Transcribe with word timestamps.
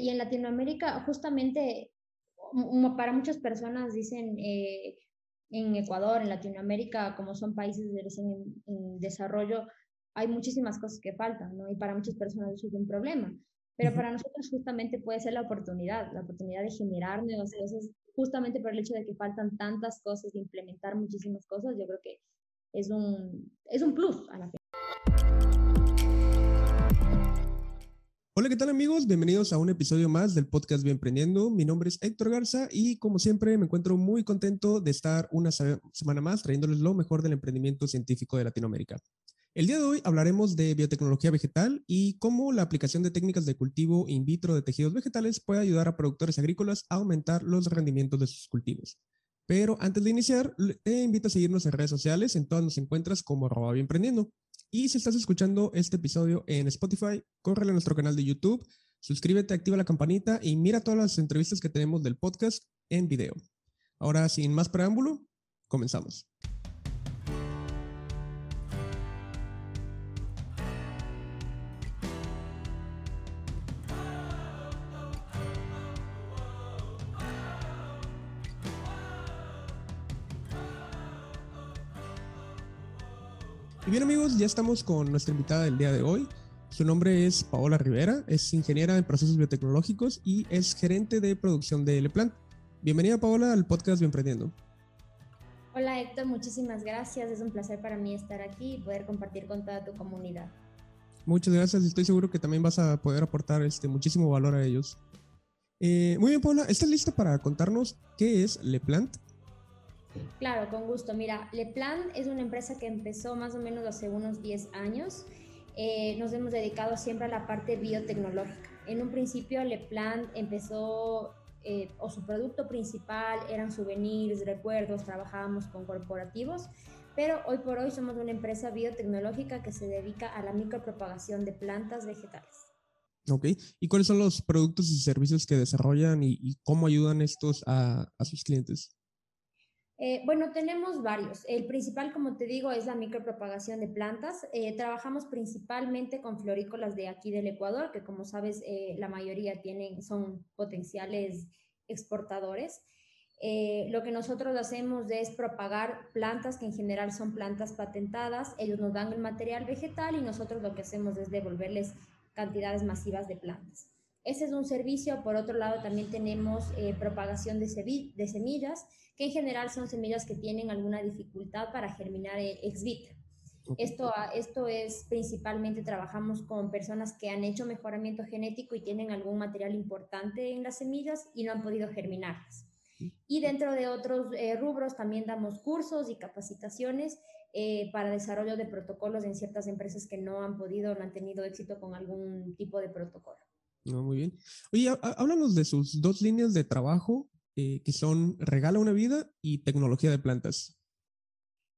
y 0.00 0.10
en 0.10 0.18
Latinoamérica 0.18 1.02
justamente 1.04 1.90
para 2.96 3.12
muchas 3.12 3.38
personas 3.38 3.94
dicen 3.94 4.38
eh, 4.38 4.96
en 5.50 5.76
Ecuador, 5.76 6.22
en 6.22 6.28
Latinoamérica, 6.28 7.14
como 7.16 7.34
son 7.34 7.54
países 7.54 7.84
en, 7.86 8.62
en, 8.66 9.00
desarrollo, 9.00 9.66
hay 10.14 10.28
muchísimas 10.28 10.78
cosas 10.78 11.00
que 11.00 11.12
faltan, 11.14 11.56
¿no? 11.56 11.70
Y 11.70 11.76
para 11.76 11.94
muchas 11.94 12.16
personas 12.16 12.54
eso 12.54 12.68
es 12.68 12.74
un 12.74 12.86
problema. 12.86 13.32
Pero 13.76 13.94
para 13.94 14.12
nosotros 14.12 14.48
justamente 14.50 15.00
puede 15.00 15.20
ser 15.20 15.32
la 15.32 15.42
oportunidad, 15.42 16.12
la 16.12 16.20
oportunidad 16.20 16.62
de 16.62 16.70
generar 16.70 17.24
nuevas 17.24 17.52
cosas, 17.58 17.88
justamente 18.14 18.60
por 18.60 18.72
el 18.72 18.80
hecho 18.80 18.94
de 18.94 19.06
que 19.06 19.14
faltan 19.14 19.56
tantas 19.56 20.02
cosas, 20.02 20.32
de 20.32 20.40
implementar 20.40 20.96
muchísimas 20.96 21.46
cosas, 21.46 21.74
yo 21.78 21.86
creo 21.86 21.98
que 22.02 22.18
es 22.72 22.90
un, 22.90 23.50
es 23.70 23.82
un 23.82 23.94
plus 23.94 24.28
a 24.30 24.38
la 24.38 24.50
Hola, 28.32 28.48
¿qué 28.48 28.54
tal 28.54 28.70
amigos? 28.70 29.08
Bienvenidos 29.08 29.52
a 29.52 29.58
un 29.58 29.70
episodio 29.70 30.08
más 30.08 30.36
del 30.36 30.46
podcast 30.46 30.84
Bien 30.84 30.94
Emprendiendo. 30.94 31.50
Mi 31.50 31.64
nombre 31.64 31.88
es 31.88 31.98
Héctor 32.00 32.30
Garza 32.30 32.68
y 32.70 32.96
como 32.98 33.18
siempre 33.18 33.58
me 33.58 33.64
encuentro 33.64 33.96
muy 33.96 34.22
contento 34.22 34.80
de 34.80 34.92
estar 34.92 35.28
una 35.32 35.50
semana 35.50 36.20
más 36.20 36.44
trayéndoles 36.44 36.78
lo 36.78 36.94
mejor 36.94 37.22
del 37.22 37.32
emprendimiento 37.32 37.88
científico 37.88 38.38
de 38.38 38.44
Latinoamérica. 38.44 38.98
El 39.52 39.66
día 39.66 39.78
de 39.78 39.84
hoy 39.84 40.00
hablaremos 40.04 40.54
de 40.54 40.74
biotecnología 40.74 41.32
vegetal 41.32 41.82
y 41.88 42.18
cómo 42.18 42.52
la 42.52 42.62
aplicación 42.62 43.02
de 43.02 43.10
técnicas 43.10 43.46
de 43.46 43.56
cultivo 43.56 44.08
in 44.08 44.24
vitro 44.24 44.54
de 44.54 44.62
tejidos 44.62 44.92
vegetales 44.92 45.40
puede 45.40 45.62
ayudar 45.62 45.88
a 45.88 45.96
productores 45.96 46.38
agrícolas 46.38 46.84
a 46.88 46.94
aumentar 46.94 47.42
los 47.42 47.66
rendimientos 47.66 48.20
de 48.20 48.28
sus 48.28 48.46
cultivos. 48.46 48.96
Pero 49.46 49.76
antes 49.80 50.04
de 50.04 50.10
iniciar, 50.10 50.54
te 50.84 51.02
invito 51.02 51.26
a 51.26 51.30
seguirnos 51.30 51.66
en 51.66 51.72
redes 51.72 51.90
sociales, 51.90 52.36
en 52.36 52.46
todas 52.46 52.62
nos 52.62 52.78
encuentras 52.78 53.24
como 53.24 53.46
arroba 53.46 53.76
emprendiendo. 53.76 54.30
Y 54.72 54.88
si 54.88 54.98
estás 54.98 55.16
escuchando 55.16 55.72
este 55.74 55.96
episodio 55.96 56.44
en 56.46 56.68
Spotify, 56.68 57.24
córrele 57.42 57.70
a 57.70 57.72
nuestro 57.72 57.96
canal 57.96 58.14
de 58.14 58.24
YouTube, 58.24 58.64
suscríbete, 59.00 59.52
activa 59.52 59.76
la 59.76 59.84
campanita 59.84 60.38
y 60.40 60.54
mira 60.54 60.80
todas 60.80 60.98
las 60.98 61.18
entrevistas 61.18 61.60
que 61.60 61.68
tenemos 61.68 62.04
del 62.04 62.16
podcast 62.16 62.62
en 62.88 63.08
video. 63.08 63.34
Ahora, 63.98 64.28
sin 64.28 64.54
más 64.54 64.68
preámbulo, 64.68 65.26
comenzamos. 65.66 66.24
Y 83.90 83.92
bien 83.92 84.04
amigos, 84.04 84.38
ya 84.38 84.46
estamos 84.46 84.84
con 84.84 85.10
nuestra 85.10 85.32
invitada 85.32 85.64
del 85.64 85.76
día 85.76 85.90
de 85.90 86.00
hoy. 86.00 86.28
Su 86.68 86.84
nombre 86.84 87.26
es 87.26 87.42
Paola 87.42 87.76
Rivera, 87.76 88.22
es 88.28 88.54
ingeniera 88.54 88.96
en 88.96 89.02
procesos 89.02 89.36
biotecnológicos 89.36 90.20
y 90.22 90.46
es 90.48 90.76
gerente 90.76 91.18
de 91.18 91.34
producción 91.34 91.84
de 91.84 92.00
Leplant. 92.00 92.32
Bienvenida 92.82 93.18
Paola 93.18 93.52
al 93.52 93.66
podcast 93.66 93.98
Bienprendiendo. 93.98 94.52
Hola 95.74 96.00
Héctor, 96.00 96.26
muchísimas 96.26 96.84
gracias. 96.84 97.32
Es 97.32 97.40
un 97.40 97.50
placer 97.50 97.82
para 97.82 97.96
mí 97.96 98.14
estar 98.14 98.40
aquí 98.42 98.74
y 98.74 98.78
poder 98.78 99.06
compartir 99.06 99.48
con 99.48 99.64
toda 99.64 99.84
tu 99.84 99.96
comunidad. 99.96 100.48
Muchas 101.26 101.52
gracias, 101.52 101.82
estoy 101.82 102.04
seguro 102.04 102.30
que 102.30 102.38
también 102.38 102.62
vas 102.62 102.78
a 102.78 102.96
poder 103.02 103.24
aportar 103.24 103.60
este, 103.62 103.88
muchísimo 103.88 104.30
valor 104.30 104.54
a 104.54 104.64
ellos. 104.64 104.98
Eh, 105.80 106.16
muy 106.20 106.30
bien, 106.30 106.40
Paola, 106.40 106.62
¿estás 106.68 106.88
lista 106.88 107.10
para 107.10 107.36
contarnos 107.40 107.96
qué 108.16 108.44
es 108.44 108.62
Leplant? 108.62 109.16
Claro, 110.38 110.70
con 110.70 110.86
gusto. 110.86 111.14
Mira, 111.14 111.48
Leplan 111.52 112.10
es 112.14 112.26
una 112.26 112.40
empresa 112.40 112.78
que 112.78 112.86
empezó 112.86 113.36
más 113.36 113.54
o 113.54 113.58
menos 113.58 113.86
hace 113.86 114.08
unos 114.08 114.42
10 114.42 114.68
años. 114.72 115.26
Eh, 115.76 116.16
nos 116.18 116.32
hemos 116.32 116.50
dedicado 116.50 116.96
siempre 116.96 117.26
a 117.26 117.28
la 117.28 117.46
parte 117.46 117.76
biotecnológica. 117.76 118.70
En 118.86 119.02
un 119.02 119.10
principio, 119.10 119.62
Leplan 119.62 120.30
empezó, 120.34 121.34
eh, 121.62 121.90
o 121.98 122.10
su 122.10 122.24
producto 122.24 122.66
principal 122.68 123.38
eran 123.48 123.70
souvenirs, 123.70 124.44
recuerdos, 124.44 125.04
trabajábamos 125.04 125.66
con 125.66 125.84
corporativos, 125.84 126.68
pero 127.14 127.40
hoy 127.46 127.58
por 127.58 127.78
hoy 127.78 127.90
somos 127.90 128.16
una 128.16 128.30
empresa 128.30 128.70
biotecnológica 128.70 129.62
que 129.62 129.72
se 129.72 129.86
dedica 129.86 130.28
a 130.28 130.42
la 130.42 130.52
micropropagación 130.52 131.44
de 131.44 131.52
plantas 131.52 132.06
vegetales. 132.06 132.54
Ok, 133.28 133.46
¿y 133.78 133.88
cuáles 133.88 134.06
son 134.06 134.18
los 134.18 134.42
productos 134.42 134.90
y 134.90 134.98
servicios 134.98 135.46
que 135.46 135.56
desarrollan 135.56 136.22
y, 136.22 136.56
cómo 136.64 136.86
ayudan 136.86 137.20
estos 137.20 137.62
a 137.66 138.24
sus 138.24 138.42
clientes? 138.42 138.99
Eh, 140.02 140.22
bueno, 140.24 140.50
tenemos 140.50 141.02
varios. 141.02 141.44
El 141.46 141.66
principal, 141.66 142.10
como 142.10 142.38
te 142.38 142.46
digo, 142.46 142.72
es 142.72 142.86
la 142.86 142.94
micropropagación 142.94 143.80
de 143.80 143.88
plantas. 143.88 144.48
Eh, 144.54 144.74
trabajamos 144.74 145.26
principalmente 145.26 146.22
con 146.22 146.40
florícolas 146.40 146.96
de 146.96 147.08
aquí 147.08 147.30
del 147.30 147.46
Ecuador, 147.46 147.92
que 147.92 148.02
como 148.02 148.24
sabes, 148.24 148.62
eh, 148.66 148.96
la 148.98 149.08
mayoría 149.08 149.60
tienen, 149.60 150.02
son 150.02 150.42
potenciales 150.56 151.46
exportadores. 151.86 152.80
lo 153.88 154.02
que 154.02 154.12
nosotros 154.12 154.56
hacemos 154.56 155.10
es 155.10 155.30
propagar 155.30 156.10
plantas 156.12 156.58
que 156.58 156.66
en 156.66 156.74
general 156.74 157.10
son 157.12 157.34
plantas 157.34 157.72
patentadas. 157.72 158.54
Ellos 158.58 158.78
nos 158.80 158.92
dan 158.92 159.12
el 159.12 159.18
material 159.18 159.64
vegetal 159.64 160.14
y 160.16 160.20
nosotros 160.22 160.62
lo 160.62 160.74
que 160.74 160.82
hacemos 160.82 161.16
es 161.18 161.30
devolverles 161.30 161.94
cantidades 162.34 162.82
masivas 162.84 163.28
de 163.28 163.36
plantas. 163.36 163.88
Ese 164.24 164.44
es 164.44 164.52
un 164.52 164.64
servicio. 164.64 165.22
Por 165.22 165.36
otro 165.36 165.56
lado, 165.56 165.82
también 165.82 166.10
tenemos 166.10 166.64
propagación 166.98 167.58
de, 167.58 168.12
de 168.14 168.26
semillas 168.26 168.86
que 169.16 169.26
en 169.26 169.32
general 169.32 169.70
son 169.70 169.86
semillas 169.86 170.24
que 170.24 170.34
tienen 170.34 170.70
alguna 170.70 171.02
dificultad 171.02 171.72
para 171.72 171.92
germinar 171.92 172.38
ex 172.38 172.82
vitro. 172.82 173.14
Esto, 173.78 174.12
esto 174.34 174.66
es 174.66 175.06
principalmente 175.08 175.82
trabajamos 175.82 176.42
con 176.42 176.70
personas 176.70 177.16
que 177.18 177.30
han 177.30 177.44
hecho 177.44 177.66
mejoramiento 177.66 178.24
genético 178.24 178.74
y 178.74 178.82
tienen 178.82 179.10
algún 179.10 179.38
material 179.38 179.74
importante 179.74 180.50
en 180.50 180.62
las 180.62 180.78
semillas 180.78 181.28
y 181.34 181.44
no 181.44 181.52
han 181.52 181.62
podido 181.62 181.88
germinarlas. 181.88 182.66
Y 183.26 183.40
dentro 183.40 183.72
de 183.72 183.88
otros 183.88 184.32
eh, 184.36 184.56
rubros 184.56 184.96
también 184.96 185.24
damos 185.26 185.60
cursos 185.60 186.10
y 186.10 186.16
capacitaciones 186.16 187.20
eh, 187.52 187.90
para 187.92 188.10
desarrollo 188.10 188.56
de 188.56 188.66
protocolos 188.66 189.24
en 189.24 189.34
ciertas 189.34 189.66
empresas 189.66 190.06
que 190.06 190.18
no 190.18 190.42
han 190.42 190.56
podido 190.56 190.92
o 190.92 190.94
no 190.94 191.02
han 191.02 191.12
tenido 191.12 191.44
éxito 191.44 191.78
con 191.78 191.94
algún 191.94 192.54
tipo 192.56 192.80
de 192.80 192.88
protocolo. 192.88 193.38
No, 193.92 194.02
muy 194.02 194.16
bien. 194.16 194.38
Oye, 194.72 194.88
háblanos 194.88 195.54
de 195.54 195.64
sus 195.64 196.00
dos 196.00 196.22
líneas 196.22 196.54
de 196.54 196.64
trabajo 196.64 197.30
eh, 197.56 197.82
que 197.84 197.92
son 197.92 198.36
Regala 198.38 198.78
una 198.78 198.92
vida 198.92 199.30
y 199.42 199.58
Tecnología 199.64 200.10
de 200.10 200.18
plantas. 200.18 200.80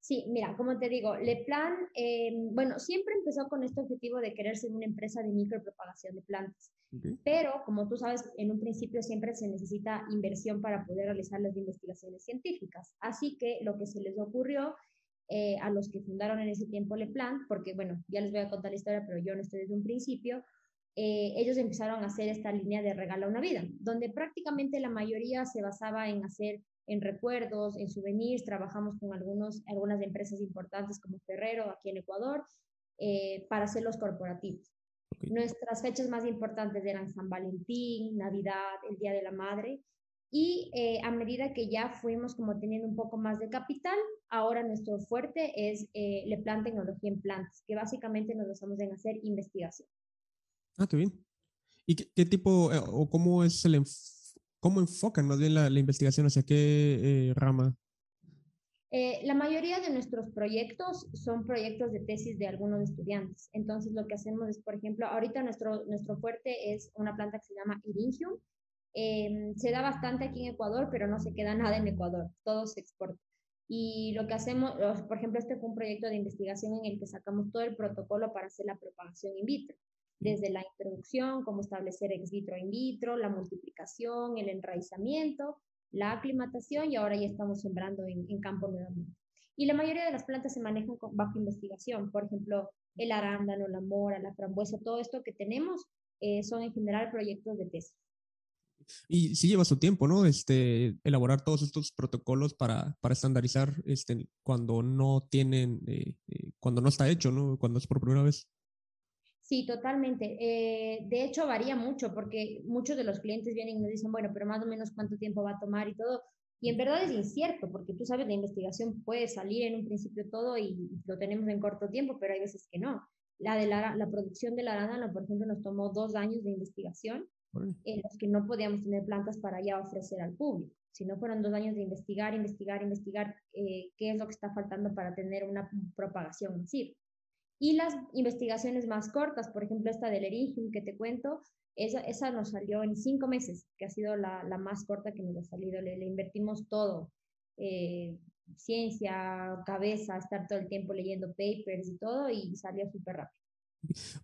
Sí, 0.00 0.27
mira, 0.28 0.56
como 0.56 0.78
te 0.78 0.89
digo, 0.89 1.17
Leplan, 1.17 1.75
eh, 1.95 2.33
bueno, 2.50 2.81
siempre 2.81 3.15
empezó 3.15 3.49
con 3.49 3.62
este 3.62 3.81
objetivo 3.81 4.19
de 4.19 4.34
querer 4.34 4.56
ser 4.56 4.73
una 4.73 4.84
empresa 4.84 5.23
de 5.23 5.33
micropropagación 5.33 6.17
de 6.17 6.23
plantas. 6.23 6.73
Pero, 7.25 7.62
como 7.65 7.89
tú 7.89 7.97
sabes, 7.97 8.23
en 8.37 8.50
un 8.50 8.61
principio 8.61 9.03
siempre 9.03 9.34
se 9.34 9.49
necesita 9.49 10.05
inversión 10.11 10.61
para 10.61 10.84
poder 10.84 11.06
realizar 11.06 11.41
las 11.41 11.56
investigaciones 11.56 12.25
científicas. 12.25 12.94
Así 13.00 13.39
que 13.39 13.61
lo 13.62 13.79
que 13.79 13.87
se 13.87 14.00
les 14.03 14.19
ocurrió 14.19 14.75
eh, 15.29 15.56
a 15.62 15.71
los 15.71 15.89
que 15.89 16.00
fundaron 16.00 16.41
en 16.41 16.49
ese 16.49 16.67
tiempo 16.67 16.97
Leplan, 16.97 17.47
porque 17.49 17.73
bueno, 17.73 18.03
ya 18.09 18.21
les 18.21 18.33
voy 18.33 18.41
a 18.41 18.50
contar 18.50 18.73
la 18.73 18.77
historia, 18.77 19.05
pero 19.06 19.21
yo 19.21 19.34
no 19.34 19.41
estoy 19.41 19.61
desde 19.61 19.75
un 19.75 19.84
principio, 19.84 20.44
eh, 20.95 21.33
ellos 21.37 21.57
empezaron 21.57 22.03
a 22.03 22.09
hacer 22.09 22.29
esta 22.29 22.53
línea 22.53 22.83
de 22.83 22.93
regala 22.93 23.27
una 23.27 23.41
vida, 23.41 23.65
donde 23.81 24.11
prácticamente 24.11 24.79
la 24.79 24.91
mayoría 24.91 25.47
se 25.47 25.63
basaba 25.63 26.09
en 26.09 26.25
hacer 26.25 26.61
en 26.87 27.01
recuerdos, 27.01 27.79
en 27.79 27.89
souvenirs, 27.89 28.45
trabajamos 28.45 28.99
con 28.99 29.15
algunos, 29.15 29.63
algunas 29.67 30.03
empresas 30.03 30.41
importantes 30.41 31.01
como 31.01 31.19
Ferrero 31.21 31.71
aquí 31.71 31.91
en 31.91 31.99
Ecuador 31.99 32.45
eh, 32.99 33.47
para 33.49 33.65
hacer 33.65 33.85
los 33.85 33.97
corporativos. 33.97 34.75
Nuestras 35.21 35.81
fechas 35.81 36.09
más 36.09 36.27
importantes 36.27 36.85
eran 36.85 37.09
San 37.09 37.31
Valentín, 37.31 38.19
Navidad, 38.19 38.75
el 38.91 38.99
Día 38.99 39.13
de 39.13 39.23
la 39.23 39.33
Madre. 39.33 39.81
Y 40.31 40.71
eh, 40.75 40.99
a 41.05 41.11
medida 41.11 41.53
que 41.53 41.69
ya 41.69 41.91
fuimos 41.91 42.35
como 42.35 42.59
teniendo 42.59 42.89
un 42.89 42.97
poco 42.97 43.17
más 43.17 43.39
de 43.39 43.49
capital, 43.49 43.99
ahora 44.29 44.63
nuestro 44.63 44.99
fuerte 44.99 45.53
es 45.71 45.89
Le 45.95 46.39
Plan 46.43 46.65
Tecnología 46.65 47.11
en 47.11 47.21
Plantas, 47.21 47.63
que 47.67 47.77
básicamente 47.77 48.35
nos 48.35 48.49
basamos 48.49 48.81
en 48.81 48.93
hacer 48.93 49.17
investigación. 49.23 49.89
Ah, 50.78 50.87
qué 50.87 50.97
bien. 50.97 51.12
¿Y 51.87 51.97
qué, 51.97 52.25
tipo 52.25 52.72
eh, 52.72 52.81
o 52.87 53.09
cómo 53.10 53.44
es 53.44 53.65
el 53.65 53.83
cómo 54.61 54.81
enfocan 54.81 55.26
más 55.26 55.38
bien 55.38 55.55
la, 55.55 55.69
investigación 55.69 56.26
hacia 56.26 56.44
qué 56.44 57.00
eh, 57.02 57.35
rama? 57.35 57.75
Eh, 58.93 59.20
la 59.25 59.35
mayoría 59.35 59.81
de 59.81 59.91
nuestros 59.91 60.29
proyectos 60.31 61.08
son 61.14 61.47
proyectos 61.47 61.93
de 61.93 62.00
tesis 62.00 62.38
de 62.38 62.47
algunos 62.47 62.82
estudiantes. 62.82 63.49
Entonces, 63.52 63.93
lo 63.93 64.06
que 64.06 64.14
hacemos 64.14 64.49
es, 64.49 64.58
por 64.58 64.75
ejemplo, 64.75 65.06
ahorita 65.06 65.43
nuestro, 65.43 65.85
nuestro 65.87 66.19
fuerte 66.19 66.75
es 66.75 66.93
una 66.94 67.17
planta 67.17 67.38
que 67.38 67.47
se 67.47 67.55
llama 67.55 67.81
Eringium. 67.85 68.38
Em, 68.94 69.55
se 69.56 69.70
da 69.70 69.81
bastante 69.81 70.26
aquí 70.26 70.47
en 70.47 70.52
Ecuador, 70.52 70.88
pero 70.93 71.06
no 71.06 71.19
se 71.19 71.32
queda 71.32 71.55
nada 71.55 71.79
en 71.79 71.88
Ecuador, 71.88 72.29
todo 72.44 72.67
se 72.67 72.81
exporta. 72.81 73.19
Y 73.67 74.12
lo 74.14 74.26
que 74.26 74.35
hacemos, 74.35 74.75
por 75.08 75.17
ejemplo, 75.17 75.38
este 75.38 75.56
fue 75.56 75.70
un 75.70 75.75
proyecto 75.75 76.08
de 76.08 76.17
investigación 76.17 76.75
en 76.75 76.93
el 76.93 76.99
que 76.99 77.06
sacamos 77.06 77.50
todo 77.50 77.62
el 77.62 77.75
protocolo 77.75 78.32
para 78.35 78.49
hacer 78.49 78.67
la 78.67 78.76
propagación 78.76 79.32
in 79.38 79.47
vitro 79.47 79.76
desde 80.23 80.51
la 80.51 80.65
introducción, 80.73 81.45
cómo 81.45 81.61
establecer 81.61 82.13
ex 82.13 82.31
vitro 82.31 82.57
in 82.57 82.71
vitro, 82.71 83.17
la 83.17 83.29
multiplicación, 83.29 84.39
el 84.39 84.49
enraizamiento, 84.49 85.59
la 85.91 86.13
aclimatación 86.13 86.93
y 86.93 86.97
ahora 86.97 87.17
ya 87.17 87.27
estamos 87.27 87.61
sembrando 87.61 88.07
en, 88.07 88.41
campo 88.41 88.69
nuevamente. 88.69 89.13
Y 89.57 89.67
la 89.67 89.75
mayoría 89.75 90.07
de 90.07 90.13
las 90.13 90.25
plantas 90.25 90.55
se 90.55 90.61
manejan 90.61 90.97
bajo 91.13 91.39
investigación, 91.39 92.11
por 92.11 92.25
ejemplo, 92.25 92.71
el 92.97 93.13
arándano, 93.13 93.69
la 93.69 93.81
mora, 93.81 94.19
la 94.19 94.35
frambuesa, 94.35 94.79
todo 94.79 94.99
esto 94.99 95.23
que 95.23 95.33
tenemos 95.33 95.83
eh, 96.21 96.43
son 96.43 96.63
en 96.63 96.73
general 96.73 97.11
proyectos 97.11 97.59
de 97.59 97.67
tesis. 97.67 97.97
Y 99.09 99.35
sí 99.37 99.49
lleva 99.49 99.65
su 99.65 99.79
tiempo, 99.79 100.09
¿no? 100.09 100.25
Este, 100.25 100.97
elaborar 101.05 101.45
todos 101.45 101.63
estos 101.63 101.93
protocolos 101.93 102.55
para, 102.55 102.97
para 103.01 103.13
estandarizar 103.13 103.75
este, 103.85 104.29
cuando 104.43 104.83
no 104.83 105.27
tienen, 105.31 105.81
eh, 105.87 106.15
eh, 106.29 106.51
cuando 106.59 106.81
no 106.81 106.89
está 106.89 107.09
hecho, 107.09 107.31
¿no? 107.31 107.59
Cuando 107.59 107.79
es 107.79 107.87
por 107.87 108.01
primera 108.01 108.23
vez. 108.23 108.49
Sí, 109.52 109.66
totalmente. 109.66 110.38
Eh, 110.40 111.04
de 111.10 111.25
hecho, 111.25 111.46
varía 111.46 111.76
mucho 111.76 112.14
porque 112.14 112.62
muchos 112.64 112.96
de 112.96 113.04
los 113.04 113.20
clientes 113.20 113.54
vienen 113.54 113.76
y 113.76 113.81
nos 113.81 113.90
dicen, 113.90 114.10
bueno, 114.10 114.31
pero 114.32 114.46
más 114.46 114.64
o 114.64 114.66
menos 114.66 114.93
cuánto 114.94 115.19
tiempo 115.19 115.43
va 115.43 115.50
a 115.50 115.60
tomar 115.60 115.90
y 115.90 115.94
todo. 115.94 116.22
Y 116.58 116.70
en 116.70 116.78
verdad 116.78 117.04
es 117.04 117.12
incierto, 117.12 117.70
porque 117.70 117.93
tú 117.93 118.06
sabes, 118.06 118.26
la 118.26 118.32
investigación 118.32 119.02
puede 119.04 119.28
salir 119.28 119.64
en 119.64 119.75
un 119.75 119.84
principio 119.84 120.25
todo 120.31 120.56
y 120.56 120.88
lo 121.04 121.19
tenemos 121.19 121.46
en 121.50 121.60
corto 121.60 121.90
tiempo, 121.90 122.16
pero 122.19 122.32
hay 122.32 122.40
veces 122.40 122.66
que 122.72 122.78
no. 122.78 123.06
La 123.38 123.54
de 123.56 123.66
la, 123.66 123.94
la 123.94 124.10
producción 124.10 124.56
del 124.56 124.69
arándano, 124.69 125.12
por 125.12 125.25
ejemplo, 125.25 125.46
nos 125.46 125.62
tomó 125.62 125.90
dos 125.90 126.14
años 126.14 126.43
de 126.44 126.52
investigación 126.52 127.28
en 127.84 128.00
los 128.02 128.16
que 128.19 128.28
no 128.28 128.46
podíamos 128.46 128.81
tener 128.81 129.04
plantas 129.04 129.37
para 129.37 129.60
ya 129.62 129.81
ofrecer 129.81 130.22
al 130.22 130.32
público. 130.32 130.75
Si 130.93 131.04
no 131.04 131.19
fueron 131.19 131.43
dos 131.43 131.52
años 131.52 131.75
de 131.75 131.82
investigar, 131.82 132.32
investigar, 132.32 132.82
investigar 132.82 133.37
eh, 133.52 133.90
qué 133.99 134.12
es 134.12 134.16
lo 134.16 134.25
que 134.25 134.32
está 134.32 134.50
faltando 134.54 134.94
para 134.94 135.14
tener 135.14 135.44
una 135.44 135.69
propagación 135.94 136.58
masiva. 136.58 136.94
Y 137.62 137.75
las 137.75 137.94
investigaciones 138.12 138.88
más 138.88 139.12
cortas, 139.12 139.49
por 139.50 139.62
ejemplo, 139.62 139.88
esta 139.88 140.11
del 140.11 140.25
Erigium 140.25 140.73
que 140.73 140.81
te 140.81 140.97
cuento, 140.97 141.43
esa, 141.76 142.00
esa 142.00 142.32
nos 142.32 142.50
salió 142.50 142.82
en 142.82 142.97
cinco 142.97 143.29
meses, 143.29 143.69
que 143.79 143.85
ha 143.85 143.88
sido 143.88 144.17
la, 144.17 144.43
la 144.43 144.59
más 144.59 144.85
corta 144.85 145.12
que 145.12 145.23
nos 145.23 145.37
ha 145.37 145.44
salido. 145.44 145.81
Le, 145.81 145.97
le 145.97 146.05
invertimos 146.05 146.67
todo, 146.69 147.12
eh, 147.59 148.19
ciencia, 148.56 149.62
cabeza, 149.64 150.17
estar 150.17 150.49
todo 150.49 150.59
el 150.59 150.67
tiempo 150.67 150.93
leyendo 150.93 151.29
papers 151.29 151.87
y 151.87 151.99
todo, 151.99 152.29
y 152.31 152.56
salió 152.56 152.91
súper 152.91 153.19
rápido. 153.19 153.38